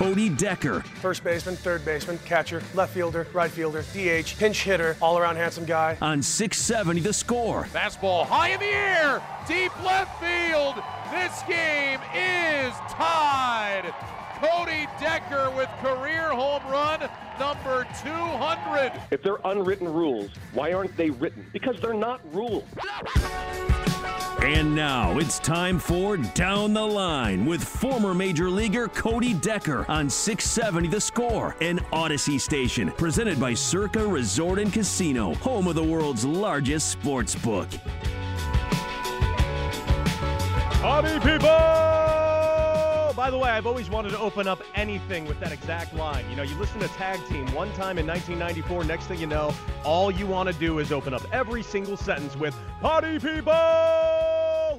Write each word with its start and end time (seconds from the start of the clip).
Cody 0.00 0.30
Decker. 0.30 0.80
First 0.80 1.22
baseman, 1.22 1.56
third 1.56 1.84
baseman, 1.84 2.18
catcher, 2.24 2.62
left 2.74 2.94
fielder, 2.94 3.26
right 3.34 3.50
fielder, 3.50 3.82
DH, 3.92 4.38
pinch 4.38 4.62
hitter, 4.62 4.96
all 5.02 5.18
around 5.18 5.36
handsome 5.36 5.66
guy. 5.66 5.98
On 6.00 6.22
670 6.22 7.02
the 7.02 7.12
score. 7.12 7.64
Fastball 7.64 8.24
high 8.24 8.48
in 8.48 8.60
the 8.60 8.66
air, 8.66 9.22
deep 9.46 9.72
left 9.84 10.18
field. 10.18 10.76
This 11.12 11.42
game 11.42 12.00
is 12.14 12.72
tied. 12.88 13.92
Cody 14.40 14.86
Decker 14.98 15.50
with 15.50 15.68
career 15.82 16.30
home 16.30 16.62
run 16.70 17.00
number 17.38 17.86
200. 18.02 18.92
If 19.10 19.22
they're 19.22 19.40
unwritten 19.44 19.92
rules, 19.92 20.30
why 20.54 20.72
aren't 20.72 20.96
they 20.96 21.10
written? 21.10 21.44
Because 21.52 21.78
they're 21.78 21.92
not 21.92 22.20
rules. 22.32 22.64
And 24.42 24.74
now 24.74 25.18
it's 25.18 25.38
time 25.38 25.78
for 25.78 26.16
Down 26.16 26.72
the 26.72 26.80
Line 26.80 27.44
with 27.44 27.62
former 27.62 28.14
Major 28.14 28.48
Leaguer 28.48 28.88
Cody 28.88 29.34
Decker 29.34 29.84
on 29.86 30.08
670 30.08 30.88
The 30.88 30.98
Score, 31.00 31.54
an 31.60 31.78
Odyssey 31.92 32.38
station 32.38 32.90
presented 32.92 33.38
by 33.38 33.52
Circa 33.52 34.06
Resort 34.06 34.58
and 34.58 34.72
Casino, 34.72 35.34
home 35.34 35.68
of 35.68 35.74
the 35.74 35.84
world's 35.84 36.24
largest 36.24 36.88
sports 36.88 37.34
book. 37.34 37.68
Howdy, 40.80 41.20
people! 41.20 41.50
By 43.14 43.28
the 43.30 43.36
way, 43.36 43.50
I've 43.50 43.66
always 43.66 43.90
wanted 43.90 44.10
to 44.12 44.18
open 44.18 44.48
up 44.48 44.62
anything 44.74 45.26
with 45.26 45.38
that 45.40 45.52
exact 45.52 45.92
line. 45.92 46.24
You 46.30 46.36
know, 46.36 46.44
you 46.44 46.54
listen 46.54 46.80
to 46.80 46.88
Tag 46.88 47.20
Team 47.28 47.44
one 47.52 47.70
time 47.74 47.98
in 47.98 48.06
1994, 48.06 48.84
next 48.84 49.04
thing 49.04 49.20
you 49.20 49.26
know, 49.26 49.52
all 49.84 50.10
you 50.10 50.26
want 50.26 50.50
to 50.50 50.58
do 50.58 50.78
is 50.78 50.92
open 50.92 51.12
up 51.12 51.22
every 51.30 51.62
single 51.62 51.98
sentence 51.98 52.34
with 52.36 52.56
Party 52.80 53.18
People! 53.18 54.09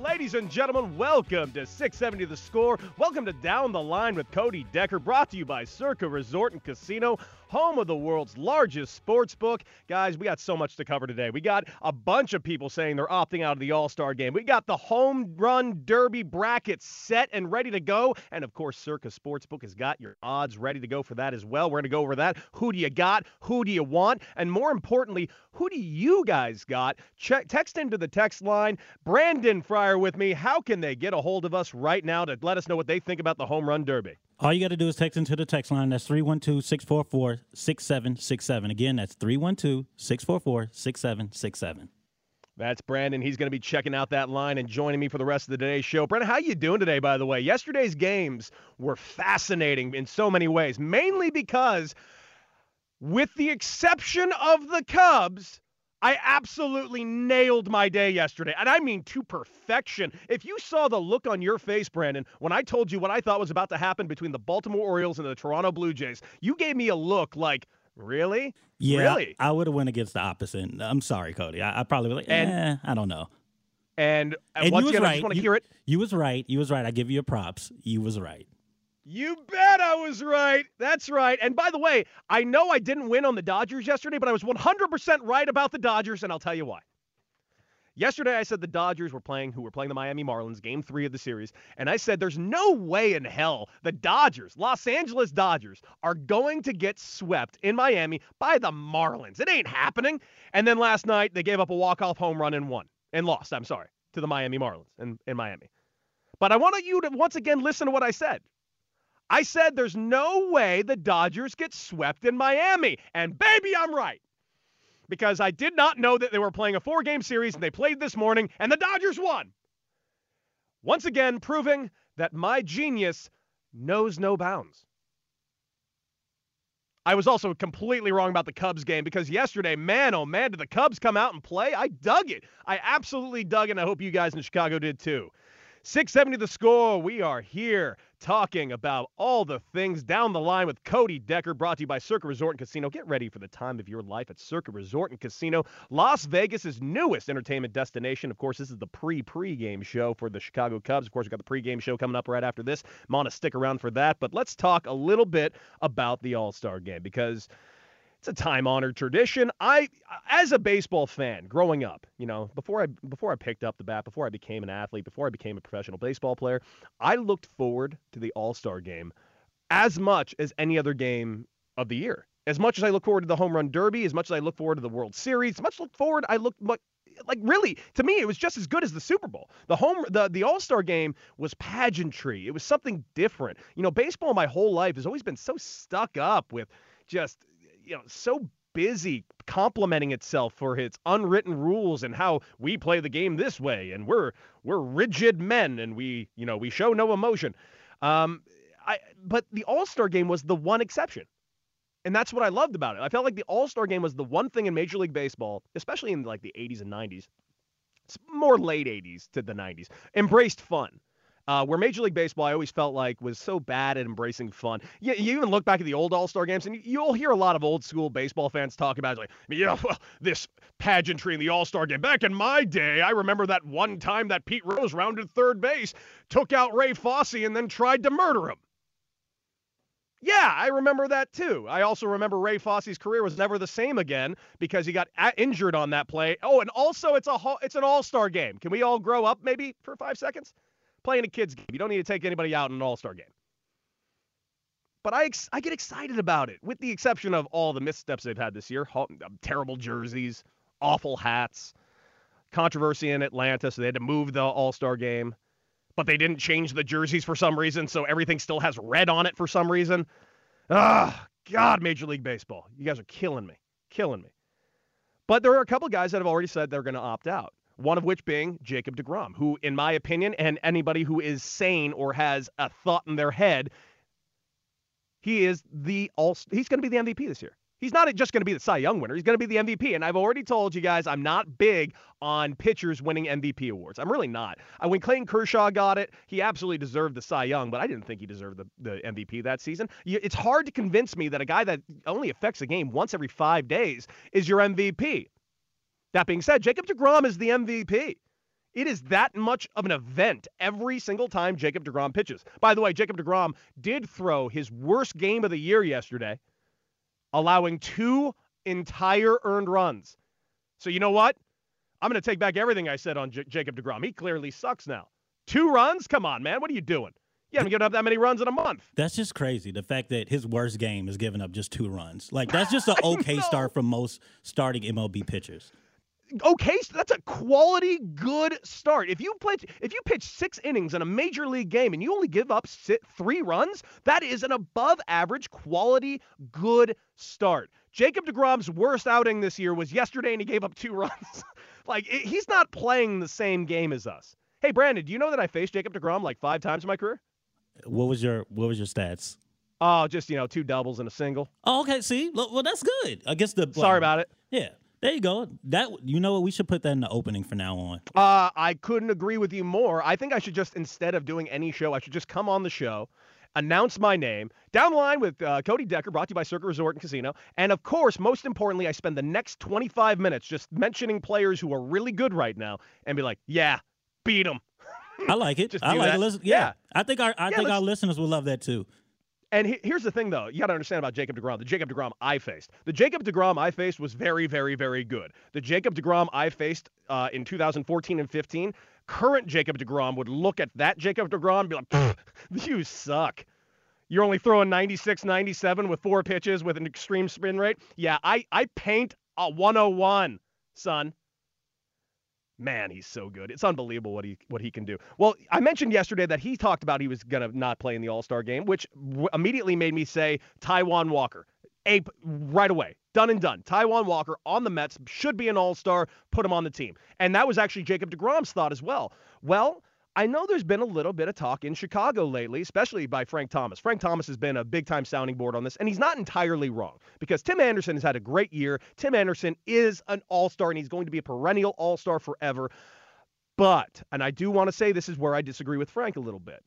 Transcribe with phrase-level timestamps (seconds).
[0.02, 2.80] Ladies and gentlemen, welcome to 670 The Score.
[2.98, 6.64] Welcome to Down the Line with Cody Decker, brought to you by Circa Resort and
[6.64, 7.20] Casino,
[7.52, 9.62] home of the world's largest sports book.
[9.90, 11.30] Guys, we got so much to cover today.
[11.32, 14.32] We got a bunch of people saying they're opting out of the All Star game.
[14.32, 18.16] We got the home run derby bracket set and ready to go.
[18.32, 21.44] And of course, Circa Sportsbook has got your odds ready to go for that as
[21.44, 21.70] well.
[21.70, 22.38] We're going to go over that.
[22.54, 23.26] Who do you got?
[23.42, 24.22] Who do you want?
[24.38, 27.00] And more importantly, who do you guys got?
[27.18, 28.78] Check, text into the text line.
[29.04, 30.32] Brandon Fryer with me.
[30.32, 32.88] How can they get a hold of us right now to let us know what
[32.88, 34.16] they think about the home run derby?
[34.42, 35.90] All you got to do is text into the text line.
[35.90, 38.72] That's 312 644 6767.
[38.72, 41.90] Again, that's 312 644 6767.
[42.58, 43.22] That's Brandon.
[43.22, 45.52] He's going to be checking out that line and joining me for the rest of
[45.52, 46.08] the today's show.
[46.08, 47.40] Brandon, how you doing today, by the way?
[47.40, 48.50] Yesterday's games
[48.80, 51.94] were fascinating in so many ways, mainly because,
[53.00, 55.62] with the exception of the Cubs,
[56.02, 58.54] I absolutely nailed my day yesterday.
[58.58, 60.12] And I mean to perfection.
[60.30, 63.22] If you saw the look on your face, Brandon, when I told you what I
[63.22, 66.56] thought was about to happen between the Baltimore Orioles and the Toronto Blue Jays, you
[66.56, 68.56] gave me a look like, really?
[68.80, 69.36] Yeah, really?
[69.40, 70.70] I, would have went against the opposite.
[70.80, 71.62] I'm sorry, Cody.
[71.62, 73.28] I, I probably would like, eh, And- I don't know.
[73.98, 75.66] And, uh, And once again, I just want to hear it.
[75.86, 76.46] You was right.
[76.48, 76.86] You was right.
[76.86, 77.72] I give you a props.
[77.84, 78.48] You was right.
[79.04, 80.66] You bet I was right.
[80.78, 81.40] That's right.
[81.42, 84.32] And by the way, I know I didn't win on the Dodgers yesterday, but I
[84.32, 86.80] was 100% right about the Dodgers, and I'll tell you why.
[87.96, 91.06] Yesterday, I said the Dodgers were playing, who were playing the Miami Marlins, game three
[91.06, 95.30] of the series, and I said there's no way in hell the Dodgers, Los Angeles
[95.32, 99.42] Dodgers, are going to get swept in Miami by the Marlins.
[99.42, 100.22] It ain't happening.
[100.54, 103.52] And then last night, they gave up a walk-off home run and won, and lost,
[103.52, 105.70] I'm sorry, to the Miami Marlins in, in Miami.
[106.40, 108.42] But I want you to once again listen to what I said.
[109.32, 112.98] I said there's no way the Dodgers get swept in Miami.
[113.16, 114.22] And baby, I'm right.
[115.08, 117.72] Because I did not know that they were playing a four game series and they
[117.72, 119.54] played this morning and the Dodgers won.
[120.84, 123.30] Once again, proving that my genius
[123.74, 124.86] knows no bounds.
[127.06, 130.60] I was also completely wrong about the Cubs game because yesterday, man, oh man, did
[130.60, 131.74] the Cubs come out and play?
[131.74, 132.44] I dug it.
[132.68, 135.32] I absolutely dug it, and I hope you guys in Chicago did too.
[135.84, 137.02] 670 the score.
[137.02, 141.78] We are here talking about all the things down the line with Cody Decker, brought
[141.78, 142.88] to you by Circa Resort and Casino.
[142.88, 146.80] Get ready for the time of your life at Circa Resort and Casino, Las Vegas'
[146.82, 148.30] newest entertainment destination.
[148.30, 151.08] Of course, this is the pre-pre-game show for the Chicago Cubs.
[151.08, 152.84] Of course, we've got the pre-game show coming up right after this.
[153.10, 156.36] I'm on to stick around for that, but let's talk a little bit about the
[156.36, 157.48] All-Star game because
[158.22, 159.50] it's a time-honored tradition.
[159.60, 159.90] I,
[160.30, 163.84] as a baseball fan, growing up, you know, before I before I picked up the
[163.84, 166.62] bat, before I became an athlete, before I became a professional baseball player,
[167.00, 169.12] I looked forward to the All-Star game
[169.72, 171.48] as much as any other game
[171.78, 172.28] of the year.
[172.46, 174.40] As much as I look forward to the home run derby, as much as I
[174.40, 176.80] look forward to the World Series, as much look forward I look much
[177.28, 179.50] like really to me it was just as good as the Super Bowl.
[179.66, 182.46] The home the the All-Star game was pageantry.
[182.46, 183.58] It was something different.
[183.74, 186.68] You know, baseball my whole life has always been so stuck up with
[187.08, 187.40] just
[187.84, 193.10] you know, so busy complimenting itself for its unwritten rules and how we play the
[193.10, 194.32] game this way and we're
[194.64, 197.54] we're rigid men and we, you know, we show no emotion.
[198.02, 198.42] Um
[198.86, 201.26] I but the All-Star game was the one exception.
[202.04, 203.02] And that's what I loved about it.
[203.02, 205.64] I felt like the All Star game was the one thing in Major League Baseball,
[205.76, 207.28] especially in like the 80s and 90s,
[208.06, 211.00] it's more late 80s to the 90s, embraced fun.
[211.48, 214.80] Uh, where Major League Baseball, I always felt like was so bad at embracing fun.
[215.00, 217.36] You, you even look back at the old All Star games, and you'll hear a
[217.36, 220.48] lot of old school baseball fans talk about it, like, yeah, well, this
[220.78, 222.02] pageantry in the All Star game.
[222.02, 225.94] Back in my day, I remember that one time that Pete Rose rounded third base,
[226.30, 228.58] took out Ray Fosse, and then tried to murder him.
[230.24, 231.66] Yeah, I remember that too.
[231.68, 235.74] I also remember Ray Fosse's career was never the same again because he got injured
[235.74, 236.38] on that play.
[236.44, 238.58] Oh, and also it's a it's an all-star game.
[238.60, 240.54] Can we all grow up maybe for 5 seconds?
[241.04, 241.66] Playing a kids game.
[241.72, 243.26] You don't need to take anybody out in an all-star game.
[245.04, 248.38] But I I get excited about it with the exception of all the missteps they've
[248.38, 248.88] had this year.
[248.94, 249.08] Um,
[249.42, 250.44] terrible jerseys,
[250.80, 251.74] awful hats,
[252.52, 255.34] controversy in Atlanta so they had to move the all-star game
[255.96, 259.26] but they didn't change the jerseys for some reason, so everything still has red on
[259.26, 260.06] it for some reason.
[260.70, 262.68] Ah, God, Major League Baseball.
[262.78, 263.56] You guys are killing me.
[263.90, 264.30] Killing me.
[265.28, 267.54] But there are a couple guys that have already said they're going to opt out.
[267.82, 271.94] One of which being Jacob DeGrom, who, in my opinion, and anybody who is sane
[271.94, 273.72] or has a thought in their head,
[275.22, 276.38] he is the all.
[276.52, 277.56] He's going to be the MVP this year.
[277.82, 279.16] He's not just going to be the Cy Young winner.
[279.16, 279.96] He's going to be the MVP.
[279.96, 283.98] And I've already told you guys I'm not big on pitchers winning MVP awards.
[283.98, 284.60] I'm really not.
[284.86, 288.20] When Clayton Kershaw got it, he absolutely deserved the Cy Young, but I didn't think
[288.20, 289.90] he deserved the, the MVP that season.
[290.06, 293.28] It's hard to convince me that a guy that only affects the game once every
[293.28, 295.30] five days is your MVP.
[296.14, 298.18] That being said, Jacob DeGrom is the MVP.
[298.74, 302.46] It is that much of an event every single time Jacob DeGrom pitches.
[302.62, 306.40] By the way, Jacob DeGrom did throw his worst game of the year yesterday
[307.34, 308.34] allowing two
[308.66, 310.18] entire earned runs.
[310.80, 311.36] So you know what?
[312.02, 314.04] I'm going to take back everything I said on J- Jacob DeGrom.
[314.04, 315.08] He clearly sucks now.
[315.48, 316.08] Two runs?
[316.08, 316.60] Come on, man.
[316.62, 317.14] What are you doing?
[317.52, 318.84] You haven't given up that many runs in a month.
[318.96, 319.72] That's just crazy.
[319.72, 322.32] The fact that his worst game is giving up just two runs.
[322.32, 325.72] Like, that's just an okay start from most starting MLB pitchers
[326.46, 329.10] okay, so that's a quality good start.
[329.10, 332.14] If you play, if you pitch six innings in a major league game and you
[332.14, 337.70] only give up three runs, that is an above average quality good start.
[337.92, 341.44] Jacob DeGrom's worst outing this year was yesterday, and he gave up two runs.
[341.88, 344.36] like it, he's not playing the same game as us.
[344.60, 346.98] Hey, Brandon, do you know that I faced Jacob DeGrom like five times in my
[346.98, 347.20] career?
[347.86, 349.38] What was your What was your stats?
[349.84, 351.50] Oh, just you know, two doubles and a single.
[351.64, 352.02] Oh, okay.
[352.02, 353.24] See, well, that's good.
[353.26, 354.30] I guess the sorry about it.
[354.52, 354.70] Yeah.
[355.02, 355.48] There you go.
[355.64, 356.44] That you know what?
[356.44, 358.02] We should put that in the opening for now on.
[358.16, 360.04] Uh, I couldn't agree with you more.
[360.06, 362.62] I think I should just instead of doing any show, I should just come on
[362.62, 363.10] the show,
[363.56, 366.68] announce my name down the line with uh, Cody Decker, brought to you by Circa
[366.68, 370.72] Resort and Casino, and of course, most importantly, I spend the next 25 minutes just
[370.72, 373.80] mentioning players who are really good right now, and be like, "Yeah,
[374.24, 374.60] beat them."
[375.28, 375.76] I like it.
[375.82, 376.36] I like that.
[376.36, 376.42] it.
[376.44, 376.58] Yeah.
[376.58, 376.74] yeah.
[376.94, 378.86] I think our I yeah, think our listeners will love that too.
[379.52, 380.48] And he, here's the thing, though.
[380.48, 381.60] You got to understand about Jacob DeGrom.
[381.60, 382.72] The Jacob DeGrom I faced.
[382.86, 385.34] The Jacob DeGrom I faced was very, very, very good.
[385.52, 388.74] The Jacob DeGrom I faced uh, in 2014 and 15,
[389.08, 392.18] current Jacob DeGrom would look at that Jacob DeGrom and be like,
[392.68, 393.46] you suck.
[394.08, 397.78] You're only throwing 96, 97 with four pitches with an extreme spin rate.
[397.98, 400.40] Yeah, I, I paint a 101,
[400.76, 401.14] son
[402.62, 403.52] man, he's so good.
[403.52, 404.98] It's unbelievable what he what he can do.
[405.18, 408.02] Well, I mentioned yesterday that he talked about he was going to not play in
[408.02, 411.48] the All-Star game, which w- immediately made me say Taijuan Walker.
[411.88, 412.96] Ape right away.
[413.14, 413.64] Done and done.
[413.64, 416.08] Taijuan Walker on the Mets should be an all-star.
[416.32, 416.96] Put him on the team.
[417.20, 419.14] And that was actually Jacob DeGrom's thought as well.
[419.42, 419.84] Well,
[420.16, 423.50] I know there's been a little bit of talk in Chicago lately, especially by Frank
[423.50, 423.80] Thomas.
[423.80, 426.70] Frank Thomas has been a big time sounding board on this, and he's not entirely
[426.70, 428.82] wrong because Tim Anderson has had a great year.
[428.98, 432.20] Tim Anderson is an all star, and he's going to be a perennial all star
[432.20, 432.70] forever.
[433.58, 436.22] But, and I do want to say this is where I disagree with Frank a
[436.22, 436.62] little bit.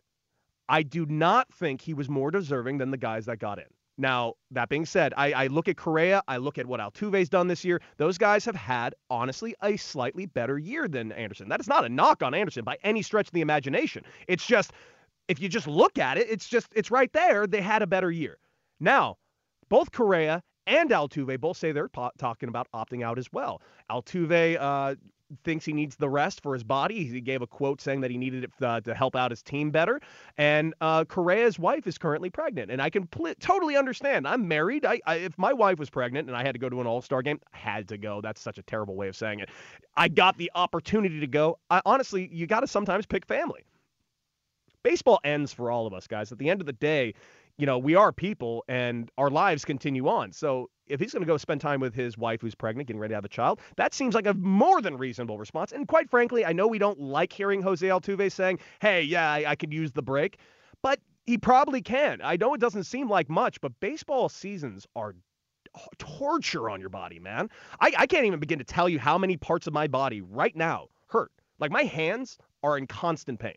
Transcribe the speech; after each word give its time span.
I 0.66 0.82
do 0.82 1.04
not 1.04 1.52
think 1.52 1.82
he 1.82 1.92
was 1.92 2.08
more 2.08 2.30
deserving 2.30 2.78
than 2.78 2.90
the 2.90 2.96
guys 2.96 3.26
that 3.26 3.40
got 3.40 3.58
in. 3.58 3.66
Now, 3.96 4.34
that 4.50 4.68
being 4.68 4.86
said, 4.86 5.14
I, 5.16 5.32
I, 5.32 5.46
look 5.46 5.68
at 5.68 5.76
Correa, 5.76 6.22
I 6.26 6.38
look 6.38 6.58
at 6.58 6.66
what 6.66 6.80
Altuve's 6.80 7.28
done 7.28 7.46
this 7.46 7.64
year. 7.64 7.80
Those 7.96 8.18
guys 8.18 8.44
have 8.44 8.56
had, 8.56 8.94
honestly, 9.08 9.54
a 9.62 9.76
slightly 9.76 10.26
better 10.26 10.58
year 10.58 10.88
than 10.88 11.12
Anderson. 11.12 11.48
That 11.48 11.60
is 11.60 11.68
not 11.68 11.84
a 11.84 11.88
knock 11.88 12.22
on 12.22 12.34
Anderson 12.34 12.64
by 12.64 12.76
any 12.82 13.02
stretch 13.02 13.28
of 13.28 13.32
the 13.32 13.40
imagination. 13.40 14.04
It's 14.26 14.44
just, 14.44 14.72
if 15.28 15.40
you 15.40 15.48
just 15.48 15.68
look 15.68 15.98
at 15.98 16.18
it, 16.18 16.28
it's 16.28 16.48
just, 16.48 16.68
it's 16.74 16.90
right 16.90 17.12
there. 17.12 17.46
They 17.46 17.60
had 17.60 17.82
a 17.82 17.86
better 17.86 18.10
year. 18.10 18.38
Now, 18.80 19.16
both 19.68 19.92
Correa 19.92 20.42
and 20.66 20.90
Altuve 20.90 21.40
both 21.40 21.56
say 21.56 21.70
they're 21.70 21.88
po- 21.88 22.10
talking 22.18 22.48
about 22.48 22.66
opting 22.74 23.04
out 23.04 23.18
as 23.18 23.32
well. 23.32 23.62
Altuve 23.90 24.56
uh, 24.58 24.96
thinks 25.42 25.64
he 25.64 25.72
needs 25.72 25.96
the 25.96 26.08
rest 26.08 26.42
for 26.42 26.52
his 26.52 26.62
body. 26.62 27.04
He 27.04 27.20
gave 27.20 27.42
a 27.42 27.46
quote 27.46 27.80
saying 27.80 28.00
that 28.02 28.10
he 28.10 28.18
needed 28.18 28.44
it 28.44 28.50
uh, 28.62 28.80
to 28.82 28.94
help 28.94 29.16
out 29.16 29.30
his 29.30 29.42
team 29.42 29.70
better. 29.70 30.00
And 30.36 30.74
uh, 30.80 31.04
Correa's 31.04 31.58
wife 31.58 31.86
is 31.86 31.98
currently 31.98 32.30
pregnant, 32.30 32.70
and 32.70 32.80
I 32.80 32.90
can 32.90 33.06
pl- 33.06 33.34
totally 33.40 33.76
understand. 33.76 34.26
I'm 34.28 34.46
married. 34.48 34.84
I, 34.84 35.00
I, 35.06 35.16
if 35.16 35.38
my 35.38 35.52
wife 35.52 35.78
was 35.78 35.90
pregnant 35.90 36.28
and 36.28 36.36
I 36.36 36.42
had 36.42 36.52
to 36.52 36.58
go 36.58 36.68
to 36.68 36.80
an 36.80 36.86
All 36.86 37.02
Star 37.02 37.22
game, 37.22 37.40
I 37.52 37.56
had 37.56 37.88
to 37.88 37.98
go. 37.98 38.20
That's 38.20 38.40
such 38.40 38.58
a 38.58 38.62
terrible 38.62 38.96
way 38.96 39.08
of 39.08 39.16
saying 39.16 39.40
it. 39.40 39.48
I 39.96 40.08
got 40.08 40.36
the 40.36 40.50
opportunity 40.54 41.20
to 41.20 41.26
go. 41.26 41.58
I, 41.70 41.80
honestly, 41.86 42.28
you 42.32 42.46
got 42.46 42.60
to 42.60 42.66
sometimes 42.66 43.06
pick 43.06 43.26
family. 43.26 43.64
Baseball 44.82 45.18
ends 45.24 45.52
for 45.52 45.70
all 45.70 45.86
of 45.86 45.94
us, 45.94 46.06
guys. 46.06 46.30
At 46.30 46.38
the 46.38 46.50
end 46.50 46.60
of 46.60 46.66
the 46.66 46.74
day, 46.74 47.14
you 47.56 47.66
know, 47.66 47.78
we 47.78 47.94
are 47.94 48.12
people 48.12 48.64
and 48.68 49.10
our 49.16 49.30
lives 49.30 49.64
continue 49.64 50.08
on. 50.08 50.32
So 50.32 50.70
if 50.86 51.00
he's 51.00 51.12
going 51.12 51.22
to 51.22 51.26
go 51.26 51.36
spend 51.36 51.60
time 51.60 51.80
with 51.80 51.94
his 51.94 52.18
wife 52.18 52.40
who's 52.40 52.54
pregnant, 52.54 52.88
getting 52.88 53.00
ready 53.00 53.12
to 53.12 53.16
have 53.16 53.24
a 53.24 53.28
child, 53.28 53.60
that 53.76 53.94
seems 53.94 54.14
like 54.14 54.26
a 54.26 54.34
more 54.34 54.82
than 54.82 54.96
reasonable 54.96 55.38
response. 55.38 55.72
And 55.72 55.86
quite 55.86 56.10
frankly, 56.10 56.44
I 56.44 56.52
know 56.52 56.66
we 56.66 56.78
don't 56.78 57.00
like 57.00 57.32
hearing 57.32 57.62
Jose 57.62 57.86
Altuve 57.86 58.30
saying, 58.32 58.58
hey, 58.80 59.02
yeah, 59.02 59.30
I, 59.30 59.44
I 59.50 59.56
could 59.56 59.72
use 59.72 59.92
the 59.92 60.02
break, 60.02 60.38
but 60.82 61.00
he 61.26 61.38
probably 61.38 61.80
can. 61.80 62.20
I 62.22 62.36
know 62.36 62.54
it 62.54 62.60
doesn't 62.60 62.84
seem 62.84 63.08
like 63.08 63.30
much, 63.30 63.60
but 63.60 63.72
baseball 63.80 64.28
seasons 64.28 64.86
are 64.94 65.14
torture 65.98 66.68
on 66.68 66.80
your 66.80 66.90
body, 66.90 67.18
man. 67.18 67.48
I, 67.80 67.92
I 67.98 68.06
can't 68.06 68.26
even 68.26 68.40
begin 68.40 68.58
to 68.58 68.64
tell 68.64 68.88
you 68.88 68.98
how 68.98 69.16
many 69.16 69.36
parts 69.36 69.66
of 69.66 69.72
my 69.72 69.86
body 69.86 70.20
right 70.20 70.54
now 70.54 70.88
hurt. 71.08 71.32
Like 71.58 71.70
my 71.70 71.84
hands 71.84 72.36
are 72.62 72.76
in 72.76 72.86
constant 72.86 73.38
pain. 73.38 73.54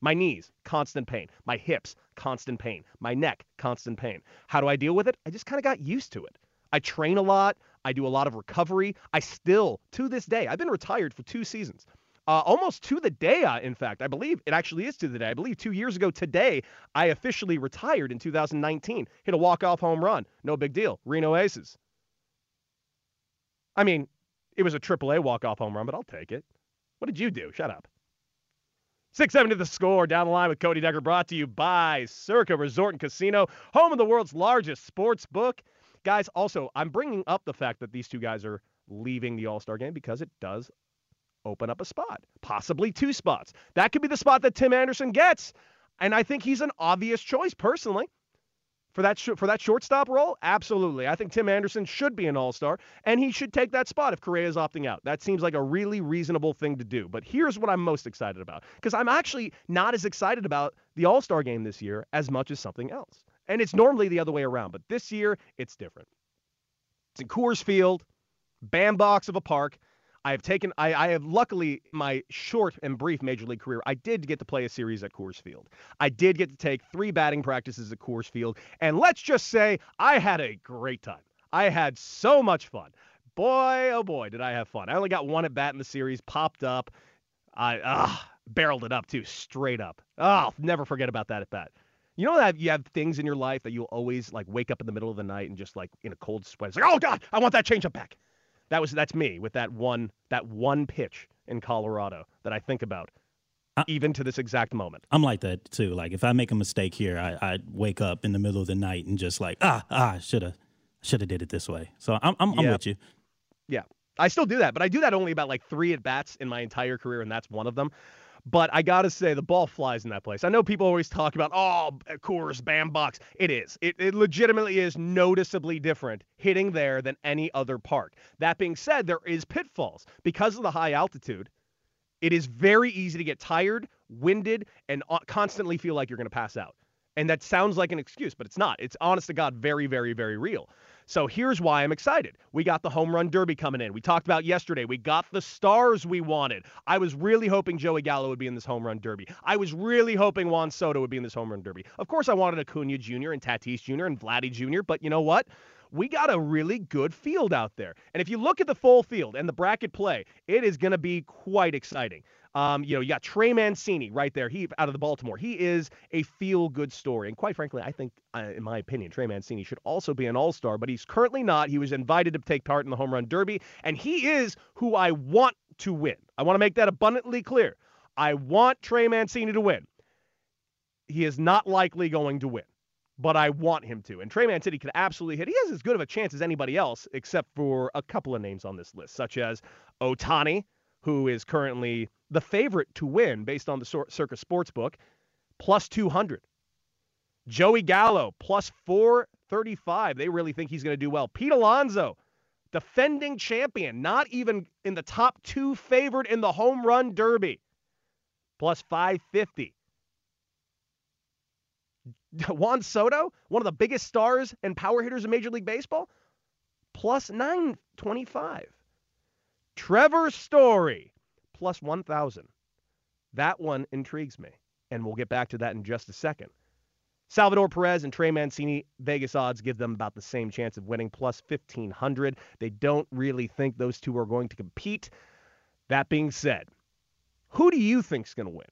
My 0.00 0.12
knees, 0.12 0.50
constant 0.64 1.06
pain. 1.06 1.28
My 1.46 1.56
hips, 1.56 1.94
constant 2.14 2.58
pain. 2.58 2.84
My 3.00 3.14
neck, 3.14 3.44
constant 3.58 3.98
pain. 3.98 4.20
How 4.46 4.60
do 4.60 4.68
I 4.68 4.76
deal 4.76 4.94
with 4.94 5.08
it? 5.08 5.16
I 5.26 5.30
just 5.30 5.46
kind 5.46 5.58
of 5.58 5.64
got 5.64 5.80
used 5.80 6.12
to 6.12 6.24
it. 6.24 6.38
I 6.72 6.80
train 6.80 7.18
a 7.18 7.22
lot. 7.22 7.56
I 7.84 7.92
do 7.92 8.06
a 8.06 8.08
lot 8.08 8.26
of 8.26 8.34
recovery. 8.34 8.96
I 9.12 9.20
still, 9.20 9.80
to 9.92 10.08
this 10.08 10.26
day, 10.26 10.46
I've 10.48 10.58
been 10.58 10.68
retired 10.68 11.14
for 11.14 11.22
two 11.22 11.44
seasons. 11.44 11.86
Uh, 12.26 12.40
almost 12.40 12.82
to 12.84 13.00
the 13.00 13.10
day, 13.10 13.44
uh, 13.44 13.60
in 13.60 13.74
fact. 13.74 14.00
I 14.00 14.08
believe 14.08 14.40
it 14.46 14.54
actually 14.54 14.86
is 14.86 14.96
to 14.96 15.08
the 15.08 15.18
day. 15.18 15.26
I 15.26 15.34
believe 15.34 15.58
two 15.58 15.72
years 15.72 15.94
ago 15.94 16.10
today, 16.10 16.62
I 16.94 17.06
officially 17.06 17.58
retired 17.58 18.10
in 18.10 18.18
2019. 18.18 19.06
Hit 19.24 19.34
a 19.34 19.38
walk-off 19.38 19.80
home 19.80 20.02
run. 20.02 20.24
No 20.42 20.56
big 20.56 20.72
deal. 20.72 20.98
Reno 21.04 21.36
Aces. 21.36 21.76
I 23.76 23.84
mean, 23.84 24.08
it 24.56 24.62
was 24.62 24.74
a 24.74 24.80
AAA 24.80 25.22
walk-off 25.22 25.58
home 25.58 25.76
run, 25.76 25.84
but 25.84 25.94
I'll 25.94 26.02
take 26.02 26.32
it. 26.32 26.44
What 26.98 27.06
did 27.06 27.18
you 27.18 27.30
do? 27.30 27.52
Shut 27.52 27.70
up. 27.70 27.86
670 29.14 29.54
the 29.54 29.64
score 29.64 30.08
down 30.08 30.26
the 30.26 30.32
line 30.32 30.48
with 30.48 30.58
Cody 30.58 30.80
Decker 30.80 31.00
brought 31.00 31.28
to 31.28 31.36
you 31.36 31.46
by 31.46 32.04
Circa 32.08 32.56
Resort 32.56 32.94
and 32.94 33.00
Casino, 33.00 33.46
home 33.72 33.92
of 33.92 33.98
the 33.98 34.04
world's 34.04 34.34
largest 34.34 34.86
sports 34.86 35.24
book. 35.24 35.62
Guys, 36.02 36.26
also, 36.34 36.68
I'm 36.74 36.88
bringing 36.88 37.22
up 37.28 37.44
the 37.44 37.52
fact 37.52 37.78
that 37.78 37.92
these 37.92 38.08
two 38.08 38.18
guys 38.18 38.44
are 38.44 38.60
leaving 38.88 39.36
the 39.36 39.46
All 39.46 39.60
Star 39.60 39.78
game 39.78 39.92
because 39.94 40.20
it 40.20 40.30
does 40.40 40.68
open 41.44 41.70
up 41.70 41.80
a 41.80 41.84
spot, 41.84 42.24
possibly 42.42 42.90
two 42.90 43.12
spots. 43.12 43.52
That 43.74 43.92
could 43.92 44.02
be 44.02 44.08
the 44.08 44.16
spot 44.16 44.42
that 44.42 44.56
Tim 44.56 44.72
Anderson 44.72 45.12
gets. 45.12 45.52
And 46.00 46.12
I 46.12 46.24
think 46.24 46.42
he's 46.42 46.60
an 46.60 46.72
obvious 46.80 47.22
choice 47.22 47.54
personally 47.54 48.06
for 48.94 49.02
that 49.02 49.18
sh- 49.18 49.30
for 49.36 49.46
that 49.46 49.60
shortstop 49.60 50.08
role? 50.08 50.38
Absolutely. 50.42 51.06
I 51.06 51.14
think 51.14 51.32
Tim 51.32 51.48
Anderson 51.48 51.84
should 51.84 52.16
be 52.16 52.26
an 52.26 52.36
All-Star 52.36 52.78
and 53.04 53.20
he 53.20 53.30
should 53.30 53.52
take 53.52 53.72
that 53.72 53.88
spot 53.88 54.12
if 54.12 54.20
Correa 54.20 54.48
is 54.48 54.56
opting 54.56 54.86
out. 54.86 55.00
That 55.04 55.22
seems 55.22 55.42
like 55.42 55.54
a 55.54 55.62
really 55.62 56.00
reasonable 56.00 56.54
thing 56.54 56.76
to 56.78 56.84
do. 56.84 57.08
But 57.08 57.24
here's 57.24 57.58
what 57.58 57.68
I'm 57.68 57.80
most 57.80 58.06
excited 58.06 58.40
about 58.40 58.64
because 58.76 58.94
I'm 58.94 59.08
actually 59.08 59.52
not 59.68 59.94
as 59.94 60.04
excited 60.04 60.46
about 60.46 60.74
the 60.94 61.04
All-Star 61.04 61.42
game 61.42 61.64
this 61.64 61.82
year 61.82 62.06
as 62.12 62.30
much 62.30 62.50
as 62.50 62.60
something 62.60 62.90
else. 62.90 63.24
And 63.48 63.60
it's 63.60 63.74
normally 63.74 64.08
the 64.08 64.20
other 64.20 64.32
way 64.32 64.42
around, 64.42 64.70
but 64.70 64.82
this 64.88 65.12
year 65.12 65.38
it's 65.58 65.76
different. 65.76 66.08
It's 67.12 67.20
in 67.20 67.28
Coors 67.28 67.62
Field, 67.62 68.02
bandbox 68.62 69.28
of 69.28 69.36
a 69.36 69.40
park. 69.40 69.78
I 70.24 70.30
have 70.30 70.42
taken, 70.42 70.72
I, 70.78 70.94
I, 70.94 71.08
have 71.08 71.24
luckily 71.24 71.82
my 71.92 72.22
short 72.30 72.78
and 72.82 72.96
brief 72.96 73.22
major 73.22 73.44
league 73.44 73.60
career, 73.60 73.82
I 73.84 73.94
did 73.94 74.26
get 74.26 74.38
to 74.38 74.44
play 74.44 74.64
a 74.64 74.68
series 74.68 75.04
at 75.04 75.12
Coors 75.12 75.40
Field. 75.40 75.68
I 76.00 76.08
did 76.08 76.38
get 76.38 76.48
to 76.48 76.56
take 76.56 76.82
three 76.90 77.10
batting 77.10 77.42
practices 77.42 77.92
at 77.92 77.98
Coors 77.98 78.30
Field. 78.30 78.56
And 78.80 78.98
let's 78.98 79.20
just 79.20 79.48
say 79.48 79.80
I 79.98 80.18
had 80.18 80.40
a 80.40 80.56
great 80.62 81.02
time. 81.02 81.20
I 81.52 81.68
had 81.68 81.98
so 81.98 82.42
much 82.42 82.68
fun. 82.68 82.90
Boy, 83.34 83.90
oh 83.92 84.02
boy, 84.02 84.30
did 84.30 84.40
I 84.40 84.52
have 84.52 84.68
fun. 84.68 84.88
I 84.88 84.94
only 84.94 85.08
got 85.08 85.26
one 85.26 85.44
at 85.44 85.52
bat 85.52 85.74
in 85.74 85.78
the 85.78 85.84
series, 85.84 86.20
popped 86.22 86.64
up. 86.64 86.90
I 87.54 87.80
ah, 87.84 88.30
barreled 88.46 88.84
it 88.84 88.92
up 88.92 89.06
too, 89.06 89.24
straight 89.24 89.80
up. 89.80 90.00
Oh, 90.18 90.24
I'll 90.24 90.54
never 90.58 90.84
forget 90.84 91.08
about 91.08 91.28
that 91.28 91.42
at 91.42 91.50
bat. 91.50 91.70
You 92.16 92.26
know 92.26 92.36
that 92.36 92.58
you 92.58 92.70
have 92.70 92.84
things 92.94 93.18
in 93.18 93.26
your 93.26 93.36
life 93.36 93.62
that 93.64 93.72
you'll 93.72 93.86
always 93.86 94.32
like 94.32 94.46
wake 94.48 94.70
up 94.70 94.80
in 94.80 94.86
the 94.86 94.92
middle 94.92 95.10
of 95.10 95.16
the 95.16 95.24
night 95.24 95.48
and 95.48 95.58
just 95.58 95.76
like 95.76 95.90
in 96.02 96.12
a 96.12 96.16
cold 96.16 96.46
sweat. 96.46 96.68
It's 96.68 96.76
like, 96.76 96.84
oh 96.88 96.98
God, 96.98 97.22
I 97.32 97.40
want 97.40 97.52
that 97.52 97.66
changeup 97.66 97.92
back. 97.92 98.16
That 98.70 98.80
was 98.80 98.90
that's 98.90 99.14
me 99.14 99.38
with 99.38 99.52
that 99.52 99.72
one 99.72 100.10
that 100.30 100.46
one 100.46 100.86
pitch 100.86 101.28
in 101.46 101.60
Colorado 101.60 102.24
that 102.42 102.52
I 102.52 102.58
think 102.58 102.82
about 102.82 103.10
I, 103.76 103.84
even 103.88 104.12
to 104.14 104.24
this 104.24 104.38
exact 104.38 104.72
moment. 104.72 105.04
I'm 105.10 105.22
like 105.22 105.40
that 105.40 105.70
too. 105.70 105.94
Like 105.94 106.12
if 106.12 106.24
I 106.24 106.32
make 106.32 106.50
a 106.50 106.54
mistake 106.54 106.94
here, 106.94 107.18
I, 107.18 107.54
I 107.54 107.58
wake 107.72 108.00
up 108.00 108.24
in 108.24 108.32
the 108.32 108.38
middle 108.38 108.60
of 108.60 108.66
the 108.66 108.74
night 108.74 109.06
and 109.06 109.18
just 109.18 109.40
like 109.40 109.58
ah 109.60 109.84
ah 109.90 110.18
should 110.18 110.42
have 110.42 110.56
should 111.02 111.20
have 111.20 111.28
did 111.28 111.42
it 111.42 111.48
this 111.48 111.68
way. 111.68 111.90
So 111.98 112.18
I'm 112.22 112.36
I'm, 112.38 112.58
I'm 112.58 112.68
with 112.68 112.86
you. 112.86 112.96
Yeah, 113.68 113.82
I 114.18 114.28
still 114.28 114.46
do 114.46 114.58
that, 114.58 114.74
but 114.74 114.82
I 114.82 114.88
do 114.88 115.00
that 115.00 115.14
only 115.14 115.32
about 115.32 115.48
like 115.48 115.64
three 115.64 115.92
at 115.92 116.02
bats 116.02 116.36
in 116.36 116.48
my 116.48 116.60
entire 116.60 116.98
career, 116.98 117.20
and 117.20 117.30
that's 117.30 117.50
one 117.50 117.66
of 117.66 117.74
them. 117.74 117.90
But 118.46 118.68
I 118.72 118.82
got 118.82 119.02
to 119.02 119.10
say, 119.10 119.32
the 119.32 119.42
ball 119.42 119.66
flies 119.66 120.04
in 120.04 120.10
that 120.10 120.22
place. 120.22 120.44
I 120.44 120.50
know 120.50 120.62
people 120.62 120.86
always 120.86 121.08
talk 121.08 121.34
about, 121.34 121.50
oh, 121.54 121.98
Coors, 122.18 122.62
Bandbox. 122.62 123.18
It 123.36 123.50
is. 123.50 123.78
It, 123.80 123.96
it 123.98 124.14
legitimately 124.14 124.80
is 124.80 124.98
noticeably 124.98 125.80
different 125.80 126.24
hitting 126.36 126.70
there 126.72 127.00
than 127.00 127.16
any 127.24 127.50
other 127.54 127.78
park. 127.78 128.14
That 128.40 128.58
being 128.58 128.76
said, 128.76 129.06
there 129.06 129.20
is 129.26 129.46
pitfalls. 129.46 130.04
Because 130.24 130.56
of 130.56 130.62
the 130.62 130.70
high 130.70 130.92
altitude, 130.92 131.48
it 132.20 132.32
is 132.34 132.46
very 132.46 132.90
easy 132.90 133.16
to 133.16 133.24
get 133.24 133.40
tired, 133.40 133.88
winded, 134.10 134.66
and 134.88 135.02
uh, 135.08 135.20
constantly 135.26 135.78
feel 135.78 135.94
like 135.94 136.10
you're 136.10 136.18
going 136.18 136.26
to 136.26 136.30
pass 136.30 136.56
out. 136.56 136.74
And 137.16 137.30
that 137.30 137.42
sounds 137.42 137.76
like 137.76 137.92
an 137.92 137.98
excuse, 137.98 138.34
but 138.34 138.46
it's 138.46 138.58
not. 138.58 138.80
It's 138.80 138.96
honest 139.00 139.28
to 139.28 139.34
God, 139.34 139.54
very, 139.54 139.86
very, 139.86 140.12
very 140.12 140.36
real. 140.36 140.68
So 141.06 141.26
here's 141.26 141.60
why 141.60 141.84
I'm 141.84 141.92
excited. 141.92 142.38
We 142.52 142.64
got 142.64 142.82
the 142.82 142.88
home 142.88 143.14
run 143.14 143.28
derby 143.28 143.54
coming 143.54 143.80
in. 143.80 143.92
We 143.92 144.00
talked 144.00 144.26
about 144.26 144.44
yesterday. 144.44 144.84
We 144.86 144.96
got 144.96 145.26
the 145.32 145.42
stars 145.42 146.06
we 146.06 146.22
wanted. 146.22 146.64
I 146.86 146.96
was 146.98 147.14
really 147.14 147.46
hoping 147.46 147.76
Joey 147.76 148.00
Gallo 148.00 148.30
would 148.30 148.38
be 148.38 148.46
in 148.46 148.54
this 148.54 148.64
home 148.64 148.86
run 148.86 148.98
derby. 149.00 149.28
I 149.44 149.56
was 149.56 149.74
really 149.74 150.14
hoping 150.14 150.48
Juan 150.48 150.70
Soto 150.70 151.00
would 151.00 151.10
be 151.10 151.18
in 151.18 151.22
this 151.22 151.34
home 151.34 151.50
run 151.50 151.62
derby. 151.62 151.84
Of 151.98 152.08
course, 152.08 152.28
I 152.28 152.34
wanted 152.34 152.58
Acuna 152.58 152.96
Jr. 152.96 153.32
and 153.32 153.42
Tatis 153.42 153.82
Jr. 153.82 154.06
and 154.06 154.18
Vladdy 154.18 154.50
Jr., 154.50 154.82
but 154.82 155.02
you 155.02 155.10
know 155.10 155.20
what? 155.20 155.46
we 155.94 156.08
got 156.08 156.32
a 156.32 156.38
really 156.38 156.80
good 156.80 157.14
field 157.14 157.52
out 157.52 157.70
there. 157.76 157.94
And 158.12 158.20
if 158.20 158.28
you 158.28 158.36
look 158.36 158.60
at 158.60 158.66
the 158.66 158.74
full 158.74 159.04
field 159.04 159.36
and 159.36 159.48
the 159.48 159.52
bracket 159.52 159.92
play, 159.92 160.24
it 160.48 160.64
is 160.64 160.76
going 160.76 160.90
to 160.90 160.98
be 160.98 161.22
quite 161.22 161.72
exciting. 161.74 162.24
Um, 162.54 162.84
you 162.84 162.94
know, 162.94 163.00
you 163.00 163.08
got 163.08 163.22
Trey 163.22 163.52
Mancini 163.52 164.10
right 164.10 164.32
there. 164.32 164.48
He 164.48 164.68
out 164.78 164.88
of 164.88 164.92
the 164.92 164.98
Baltimore. 164.98 165.36
He 165.36 165.58
is 165.58 165.90
a 166.12 166.22
feel-good 166.22 166.92
story, 166.92 167.28
and 167.28 167.36
quite 167.36 167.56
frankly, 167.56 167.82
I 167.82 167.90
think, 167.90 168.12
uh, 168.34 168.52
in 168.56 168.62
my 168.62 168.78
opinion, 168.78 169.10
Trey 169.10 169.26
Mancini 169.26 169.64
should 169.64 169.80
also 169.84 170.14
be 170.14 170.26
an 170.26 170.36
All-Star, 170.36 170.78
but 170.78 170.88
he's 170.88 171.04
currently 171.04 171.42
not. 171.42 171.68
He 171.68 171.78
was 171.78 171.92
invited 171.92 172.32
to 172.34 172.38
take 172.38 172.64
part 172.64 172.86
in 172.86 172.90
the 172.90 172.96
Home 172.96 173.12
Run 173.12 173.26
Derby, 173.26 173.60
and 173.82 173.96
he 173.96 174.28
is 174.28 174.56
who 174.74 174.94
I 174.94 175.10
want 175.10 175.56
to 175.78 175.92
win. 175.92 176.16
I 176.38 176.42
want 176.44 176.54
to 176.54 176.60
make 176.60 176.74
that 176.76 176.88
abundantly 176.88 177.42
clear. 177.42 177.76
I 178.16 178.34
want 178.34 178.80
Trey 178.82 179.08
Mancini 179.08 179.52
to 179.52 179.60
win. 179.60 179.86
He 181.08 181.24
is 181.24 181.38
not 181.38 181.66
likely 181.66 182.08
going 182.08 182.40
to 182.40 182.48
win 182.48 182.64
but 183.18 183.36
I 183.36 183.50
want 183.50 183.84
him 183.84 184.02
to. 184.02 184.20
And 184.20 184.30
Trey 184.30 184.46
Mancini 184.46 184.78
could 184.78 184.90
absolutely 184.94 185.36
hit. 185.36 185.48
He 185.48 185.54
has 185.64 185.72
as 185.72 185.82
good 185.82 185.94
of 185.94 186.00
a 186.00 186.06
chance 186.06 186.34
as 186.34 186.42
anybody 186.42 186.76
else, 186.76 187.06
except 187.12 187.48
for 187.54 187.90
a 187.94 188.02
couple 188.02 188.34
of 188.34 188.42
names 188.42 188.64
on 188.64 188.76
this 188.76 188.94
list, 188.94 189.14
such 189.14 189.38
as 189.38 189.62
Ohtani, 190.00 190.64
who 191.04 191.28
is 191.28 191.44
currently 191.44 192.08
the 192.30 192.40
favorite 192.40 192.88
to 192.94 193.06
win 193.06 193.44
based 193.44 193.68
on 193.68 193.78
the 193.78 193.84
Circa 193.84 194.36
Sportsbook, 194.36 194.94
plus 195.58 195.88
200. 195.88 196.40
Joey 197.46 197.82
Gallo, 197.82 198.34
plus 198.40 198.72
435. 198.86 200.16
They 200.16 200.30
really 200.30 200.52
think 200.52 200.70
he's 200.70 200.82
going 200.82 200.94
to 200.94 200.98
do 200.98 201.10
well. 201.10 201.28
Pete 201.28 201.52
Alonso, 201.52 202.16
defending 202.72 203.36
champion, 203.36 204.00
not 204.00 204.26
even 204.28 204.66
in 204.84 204.94
the 204.94 205.02
top 205.02 205.42
two 205.42 205.74
favored 205.74 206.26
in 206.26 206.40
the 206.40 206.52
home 206.52 206.84
run 206.84 207.14
derby, 207.14 207.60
plus 208.58 208.82
550. 208.88 209.74
Juan 212.48 212.80
Soto, 212.80 213.30
one 213.48 213.60
of 213.60 213.64
the 213.64 213.72
biggest 213.72 214.06
stars 214.06 214.54
and 214.62 214.74
power 214.74 215.02
hitters 215.02 215.24
in 215.24 215.30
Major 215.30 215.50
League 215.50 215.66
Baseball, 215.66 216.08
plus 216.94 217.28
925. 217.30 218.66
Trevor 219.76 220.30
Story, 220.30 221.12
plus 221.52 221.82
1,000. 221.82 222.48
That 223.32 223.60
one 223.60 223.86
intrigues 223.92 224.38
me, 224.38 224.50
and 224.90 225.04
we'll 225.04 225.14
get 225.14 225.28
back 225.28 225.48
to 225.48 225.58
that 225.58 225.74
in 225.74 225.82
just 225.82 226.08
a 226.08 226.12
second. 226.12 226.50
Salvador 227.28 227.68
Perez 227.68 228.04
and 228.04 228.12
Trey 228.12 228.30
Mancini, 228.30 228.86
Vegas 229.00 229.34
odds 229.34 229.60
give 229.60 229.76
them 229.78 229.94
about 229.94 230.14
the 230.14 230.22
same 230.22 230.50
chance 230.50 230.76
of 230.76 230.86
winning, 230.86 231.10
plus 231.10 231.42
1,500. 231.48 232.36
They 232.60 232.70
don't 232.70 233.08
really 233.10 233.48
think 233.48 233.76
those 233.76 234.00
two 234.00 234.16
are 234.16 234.26
going 234.26 234.48
to 234.48 234.56
compete. 234.56 235.10
That 235.88 236.08
being 236.08 236.30
said, 236.30 236.68
who 237.48 237.70
do 237.70 237.78
you 237.78 238.02
think's 238.02 238.34
going 238.34 238.46
to 238.46 238.54
win? 238.54 238.66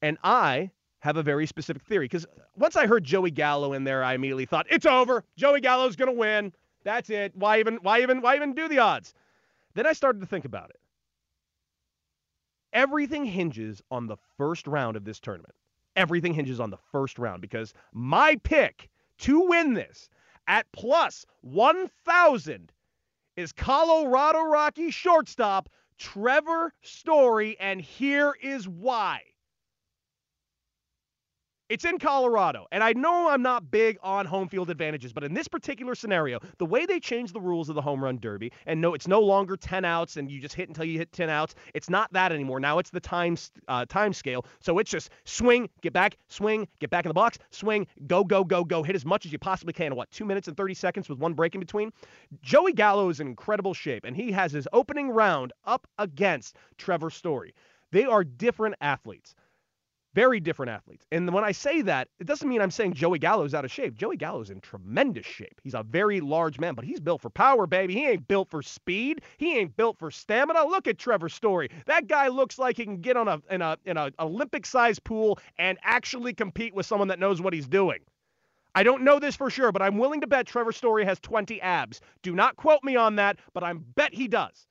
And 0.00 0.16
I 0.22 0.70
have 1.00 1.16
a 1.16 1.22
very 1.22 1.46
specific 1.46 1.82
theory 1.82 2.06
because 2.06 2.26
once 2.56 2.76
I 2.76 2.86
heard 2.86 3.04
Joey 3.04 3.30
Gallo 3.30 3.72
in 3.72 3.84
there, 3.84 4.02
I 4.02 4.14
immediately 4.14 4.46
thought 4.46 4.66
it's 4.70 4.86
over. 4.86 5.24
Joey 5.36 5.60
Gallo's 5.60 5.96
going 5.96 6.10
to 6.10 6.18
win. 6.18 6.52
That's 6.84 7.10
it. 7.10 7.34
Why 7.34 7.58
even? 7.58 7.76
Why 7.82 8.00
even? 8.00 8.22
Why 8.22 8.36
even 8.36 8.54
do 8.54 8.68
the 8.68 8.78
odds? 8.78 9.12
Then 9.74 9.86
I 9.86 9.92
started 9.92 10.20
to 10.20 10.26
think 10.26 10.44
about 10.44 10.70
it. 10.70 10.80
Everything 12.72 13.24
hinges 13.24 13.82
on 13.90 14.06
the 14.06 14.16
first 14.36 14.66
round 14.66 14.96
of 14.96 15.04
this 15.04 15.20
tournament. 15.20 15.54
Everything 15.96 16.34
hinges 16.34 16.60
on 16.60 16.70
the 16.70 16.78
first 16.92 17.18
round 17.18 17.42
because 17.42 17.74
my 17.92 18.36
pick 18.36 18.88
to 19.18 19.40
win 19.40 19.74
this 19.74 20.08
at 20.46 20.70
plus 20.72 21.26
1,000 21.42 22.72
is 23.36 23.52
Colorado 23.52 24.42
Rocky 24.42 24.90
shortstop 24.90 25.68
Trevor 25.98 26.72
Story, 26.82 27.56
and 27.60 27.80
here 27.80 28.34
is 28.40 28.66
why. 28.66 29.22
It's 31.70 31.84
in 31.84 32.00
Colorado, 32.00 32.66
and 32.72 32.82
I 32.82 32.94
know 32.94 33.28
I'm 33.28 33.42
not 33.42 33.70
big 33.70 33.96
on 34.02 34.26
home 34.26 34.48
field 34.48 34.70
advantages, 34.70 35.12
but 35.12 35.22
in 35.22 35.34
this 35.34 35.46
particular 35.46 35.94
scenario, 35.94 36.40
the 36.58 36.66
way 36.66 36.84
they 36.84 36.98
changed 36.98 37.32
the 37.32 37.40
rules 37.40 37.68
of 37.68 37.76
the 37.76 37.80
home 37.80 38.02
run 38.02 38.18
derby, 38.18 38.50
and 38.66 38.80
no, 38.80 38.92
it's 38.92 39.06
no 39.06 39.20
longer 39.20 39.56
10 39.56 39.84
outs 39.84 40.16
and 40.16 40.28
you 40.28 40.40
just 40.40 40.56
hit 40.56 40.66
until 40.66 40.84
you 40.84 40.98
hit 40.98 41.12
10 41.12 41.30
outs. 41.30 41.54
It's 41.72 41.88
not 41.88 42.12
that 42.12 42.32
anymore. 42.32 42.58
Now 42.58 42.80
it's 42.80 42.90
the 42.90 42.98
time 42.98 43.36
uh, 43.68 43.86
time 43.86 44.12
scale, 44.12 44.44
so 44.58 44.80
it's 44.80 44.90
just 44.90 45.10
swing, 45.24 45.70
get 45.80 45.92
back, 45.92 46.16
swing, 46.26 46.66
get 46.80 46.90
back 46.90 47.04
in 47.04 47.08
the 47.08 47.14
box, 47.14 47.38
swing, 47.52 47.86
go, 48.08 48.24
go, 48.24 48.42
go, 48.42 48.64
go, 48.64 48.82
hit 48.82 48.96
as 48.96 49.04
much 49.04 49.24
as 49.24 49.30
you 49.30 49.38
possibly 49.38 49.72
can. 49.72 49.92
In 49.92 49.94
what 49.94 50.10
two 50.10 50.24
minutes 50.24 50.48
and 50.48 50.56
30 50.56 50.74
seconds 50.74 51.08
with 51.08 51.20
one 51.20 51.34
break 51.34 51.54
in 51.54 51.60
between? 51.60 51.92
Joey 52.42 52.72
Gallo 52.72 53.10
is 53.10 53.20
in 53.20 53.28
incredible 53.28 53.74
shape, 53.74 54.04
and 54.04 54.16
he 54.16 54.32
has 54.32 54.50
his 54.50 54.66
opening 54.72 55.08
round 55.08 55.52
up 55.66 55.86
against 56.00 56.56
Trevor 56.78 57.10
Story. 57.10 57.54
They 57.92 58.04
are 58.04 58.24
different 58.24 58.76
athletes. 58.80 59.34
Very 60.14 60.40
different 60.40 60.70
athletes. 60.70 61.06
And 61.12 61.32
when 61.32 61.44
I 61.44 61.52
say 61.52 61.82
that, 61.82 62.08
it 62.18 62.26
doesn't 62.26 62.48
mean 62.48 62.60
I'm 62.60 62.72
saying 62.72 62.94
Joey 62.94 63.20
Gallo's 63.20 63.54
out 63.54 63.64
of 63.64 63.70
shape. 63.70 63.94
Joey 63.94 64.16
Gallo's 64.16 64.50
in 64.50 64.60
tremendous 64.60 65.24
shape. 65.24 65.60
He's 65.62 65.74
a 65.74 65.84
very 65.84 66.20
large 66.20 66.58
man, 66.58 66.74
but 66.74 66.84
he's 66.84 66.98
built 66.98 67.20
for 67.20 67.30
power, 67.30 67.66
baby. 67.68 67.94
He 67.94 68.06
ain't 68.08 68.26
built 68.26 68.50
for 68.50 68.60
speed. 68.60 69.22
He 69.36 69.56
ain't 69.56 69.76
built 69.76 69.98
for 69.98 70.10
stamina. 70.10 70.64
Look 70.64 70.88
at 70.88 70.98
Trevor 70.98 71.28
Story. 71.28 71.68
That 71.86 72.08
guy 72.08 72.26
looks 72.26 72.58
like 72.58 72.76
he 72.76 72.84
can 72.84 73.00
get 73.00 73.16
on 73.16 73.28
a 73.28 73.40
in 73.50 73.62
a 73.62 73.78
in 73.84 73.96
a 73.96 74.10
Olympic 74.18 74.66
sized 74.66 75.04
pool 75.04 75.38
and 75.58 75.78
actually 75.82 76.34
compete 76.34 76.74
with 76.74 76.86
someone 76.86 77.08
that 77.08 77.20
knows 77.20 77.40
what 77.40 77.52
he's 77.52 77.68
doing. 77.68 78.00
I 78.74 78.82
don't 78.82 79.02
know 79.02 79.18
this 79.18 79.36
for 79.36 79.50
sure, 79.50 79.70
but 79.72 79.82
I'm 79.82 79.98
willing 79.98 80.20
to 80.22 80.26
bet 80.26 80.46
Trevor 80.46 80.72
Story 80.72 81.04
has 81.04 81.18
20 81.20 81.60
abs. 81.60 82.00
Do 82.22 82.34
not 82.34 82.56
quote 82.56 82.82
me 82.82 82.96
on 82.96 83.16
that, 83.16 83.38
but 83.52 83.62
I 83.62 83.72
bet 83.72 84.14
he 84.14 84.28
does. 84.28 84.66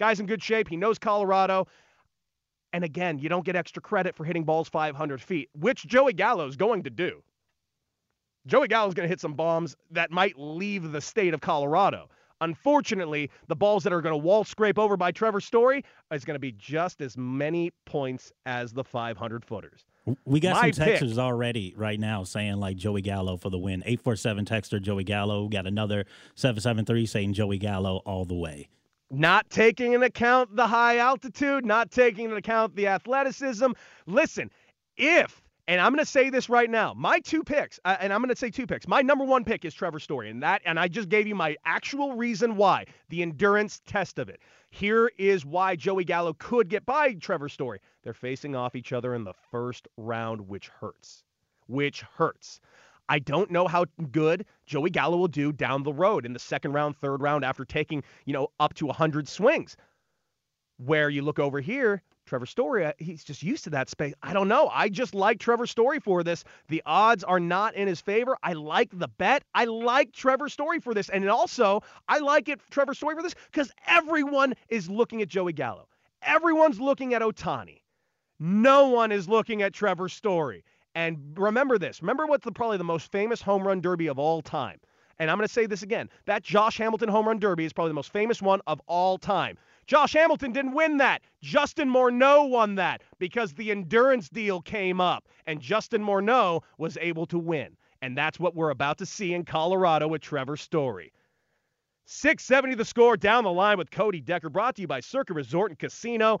Guy's 0.00 0.20
in 0.20 0.26
good 0.26 0.42
shape. 0.42 0.68
He 0.68 0.76
knows 0.76 0.98
Colorado. 0.98 1.66
And 2.74 2.82
again, 2.82 3.20
you 3.20 3.28
don't 3.28 3.44
get 3.44 3.54
extra 3.54 3.80
credit 3.80 4.16
for 4.16 4.24
hitting 4.24 4.42
balls 4.42 4.68
500 4.68 5.22
feet, 5.22 5.48
which 5.54 5.86
Joey 5.86 6.12
Gallo 6.12 6.48
is 6.48 6.56
going 6.56 6.82
to 6.82 6.90
do. 6.90 7.22
Joey 8.48 8.66
Gallo 8.66 8.88
is 8.88 8.94
going 8.94 9.04
to 9.04 9.08
hit 9.08 9.20
some 9.20 9.34
bombs 9.34 9.76
that 9.92 10.10
might 10.10 10.36
leave 10.36 10.90
the 10.90 11.00
state 11.00 11.34
of 11.34 11.40
Colorado. 11.40 12.10
Unfortunately, 12.40 13.30
the 13.46 13.54
balls 13.54 13.84
that 13.84 13.92
are 13.92 14.00
going 14.00 14.12
to 14.12 14.18
wall 14.18 14.42
scrape 14.42 14.76
over 14.76 14.96
by 14.96 15.12
Trevor 15.12 15.40
Story 15.40 15.84
is 16.10 16.24
going 16.24 16.34
to 16.34 16.40
be 16.40 16.50
just 16.50 17.00
as 17.00 17.16
many 17.16 17.70
points 17.86 18.32
as 18.44 18.72
the 18.72 18.82
500 18.82 19.44
footers. 19.44 19.86
We 20.24 20.40
got 20.40 20.60
My 20.60 20.72
some 20.72 20.84
texters 20.84 21.10
pick, 21.10 21.18
already 21.18 21.74
right 21.76 22.00
now 22.00 22.24
saying 22.24 22.56
like 22.56 22.76
Joey 22.76 23.02
Gallo 23.02 23.36
for 23.36 23.50
the 23.50 23.58
win. 23.58 23.84
847 23.86 24.46
texter 24.46 24.82
Joey 24.82 25.04
Gallo. 25.04 25.46
Got 25.46 25.68
another 25.68 26.06
773 26.34 27.06
saying 27.06 27.34
Joey 27.34 27.58
Gallo 27.58 27.98
all 27.98 28.24
the 28.24 28.34
way 28.34 28.68
not 29.10 29.48
taking 29.50 29.92
into 29.92 30.06
account 30.06 30.54
the 30.56 30.66
high 30.66 30.98
altitude, 30.98 31.64
not 31.64 31.90
taking 31.90 32.24
into 32.24 32.36
account 32.36 32.74
the 32.76 32.88
athleticism. 32.88 33.72
Listen, 34.06 34.50
if 34.96 35.44
and 35.66 35.80
I'm 35.80 35.92
going 35.92 36.04
to 36.04 36.10
say 36.10 36.28
this 36.28 36.50
right 36.50 36.68
now. 36.68 36.92
My 36.94 37.20
two 37.20 37.42
picks, 37.42 37.80
uh, 37.84 37.96
and 37.98 38.12
I'm 38.12 38.20
going 38.20 38.28
to 38.28 38.36
say 38.36 38.50
two 38.50 38.66
picks. 38.66 38.86
My 38.86 39.00
number 39.00 39.24
one 39.24 39.44
pick 39.44 39.64
is 39.64 39.72
Trevor 39.72 39.98
Story, 39.98 40.28
and 40.28 40.42
that, 40.42 40.60
and 40.66 40.78
I 40.78 40.88
just 40.88 41.08
gave 41.08 41.26
you 41.26 41.34
my 41.34 41.56
actual 41.64 42.16
reason 42.16 42.56
why, 42.56 42.84
the 43.08 43.22
endurance 43.22 43.80
test 43.86 44.18
of 44.18 44.28
it. 44.28 44.40
Here 44.70 45.10
is 45.16 45.46
why 45.46 45.76
Joey 45.76 46.04
Gallo 46.04 46.34
could 46.34 46.68
get 46.68 46.84
by 46.84 47.14
Trevor 47.14 47.48
Story. 47.48 47.80
They're 48.02 48.12
facing 48.12 48.54
off 48.54 48.74
each 48.74 48.92
other 48.92 49.14
in 49.14 49.24
the 49.24 49.32
first 49.50 49.88
round, 49.96 50.48
which 50.48 50.68
hurts. 50.68 51.24
Which 51.66 52.02
hurts. 52.02 52.60
I 53.08 53.18
don't 53.18 53.50
know 53.50 53.66
how 53.68 53.84
good 54.10 54.46
Joey 54.66 54.90
Gallo 54.90 55.16
will 55.16 55.28
do 55.28 55.52
down 55.52 55.82
the 55.82 55.92
road 55.92 56.24
in 56.24 56.32
the 56.32 56.38
second 56.38 56.72
round, 56.72 56.96
third 56.96 57.20
round 57.20 57.44
after 57.44 57.64
taking, 57.64 58.02
you 58.24 58.32
know, 58.32 58.48
up 58.60 58.74
to 58.74 58.86
100 58.86 59.28
swings. 59.28 59.76
Where 60.78 61.08
you 61.08 61.22
look 61.22 61.38
over 61.38 61.60
here, 61.60 62.02
Trevor 62.26 62.46
Story, 62.46 62.86
uh, 62.86 62.92
he's 62.98 63.22
just 63.22 63.42
used 63.42 63.64
to 63.64 63.70
that 63.70 63.88
space. 63.88 64.14
I 64.22 64.32
don't 64.32 64.48
know. 64.48 64.68
I 64.72 64.88
just 64.88 65.14
like 65.14 65.38
Trevor 65.38 65.66
Story 65.66 66.00
for 66.00 66.24
this. 66.24 66.42
The 66.68 66.82
odds 66.86 67.22
are 67.22 67.38
not 67.38 67.74
in 67.74 67.86
his 67.86 68.00
favor. 68.00 68.36
I 68.42 68.54
like 68.54 68.90
the 68.98 69.08
bet. 69.08 69.44
I 69.54 69.66
like 69.66 70.12
Trevor 70.12 70.48
Story 70.48 70.80
for 70.80 70.94
this. 70.94 71.10
And 71.10 71.28
also, 71.28 71.82
I 72.08 72.18
like 72.18 72.48
it, 72.48 72.60
Trevor 72.70 72.94
Story 72.94 73.14
for 73.14 73.22
this, 73.22 73.34
because 73.52 73.70
everyone 73.86 74.54
is 74.68 74.88
looking 74.88 75.22
at 75.22 75.28
Joey 75.28 75.52
Gallo. 75.52 75.86
Everyone's 76.22 76.80
looking 76.80 77.14
at 77.14 77.22
Ohtani. 77.22 77.82
No 78.40 78.88
one 78.88 79.12
is 79.12 79.28
looking 79.28 79.62
at 79.62 79.74
Trevor 79.74 80.08
Story. 80.08 80.64
And 80.94 81.36
remember 81.36 81.78
this. 81.78 82.02
Remember 82.02 82.26
what's 82.26 82.44
the, 82.44 82.52
probably 82.52 82.78
the 82.78 82.84
most 82.84 83.10
famous 83.10 83.42
home 83.42 83.66
run 83.66 83.80
derby 83.80 84.06
of 84.06 84.18
all 84.18 84.42
time. 84.42 84.78
And 85.18 85.30
I'm 85.30 85.36
going 85.36 85.46
to 85.46 85.52
say 85.52 85.66
this 85.66 85.82
again. 85.82 86.08
That 86.26 86.42
Josh 86.42 86.78
Hamilton 86.78 87.08
home 87.08 87.26
run 87.26 87.38
derby 87.38 87.64
is 87.64 87.72
probably 87.72 87.90
the 87.90 87.94
most 87.94 88.12
famous 88.12 88.42
one 88.42 88.60
of 88.66 88.80
all 88.86 89.18
time. 89.18 89.56
Josh 89.86 90.14
Hamilton 90.14 90.52
didn't 90.52 90.72
win 90.72 90.96
that. 90.98 91.22
Justin 91.42 91.88
Morneau 91.88 92.48
won 92.48 92.76
that 92.76 93.02
because 93.18 93.52
the 93.52 93.70
endurance 93.70 94.28
deal 94.28 94.60
came 94.60 95.00
up 95.00 95.28
and 95.46 95.60
Justin 95.60 96.02
Morneau 96.02 96.62
was 96.78 96.96
able 97.00 97.26
to 97.26 97.38
win. 97.38 97.76
And 98.00 98.16
that's 98.16 98.40
what 98.40 98.54
we're 98.54 98.70
about 98.70 98.98
to 98.98 99.06
see 99.06 99.34
in 99.34 99.44
Colorado 99.44 100.08
with 100.08 100.22
Trevor 100.22 100.56
Story. 100.56 101.12
670 102.06 102.74
the 102.74 102.84
score 102.84 103.16
down 103.16 103.44
the 103.44 103.52
line 103.52 103.78
with 103.78 103.90
Cody 103.90 104.20
Decker, 104.20 104.50
brought 104.50 104.76
to 104.76 104.82
you 104.82 104.86
by 104.86 105.00
Circa 105.00 105.32
Resort 105.32 105.70
and 105.70 105.78
Casino 105.78 106.38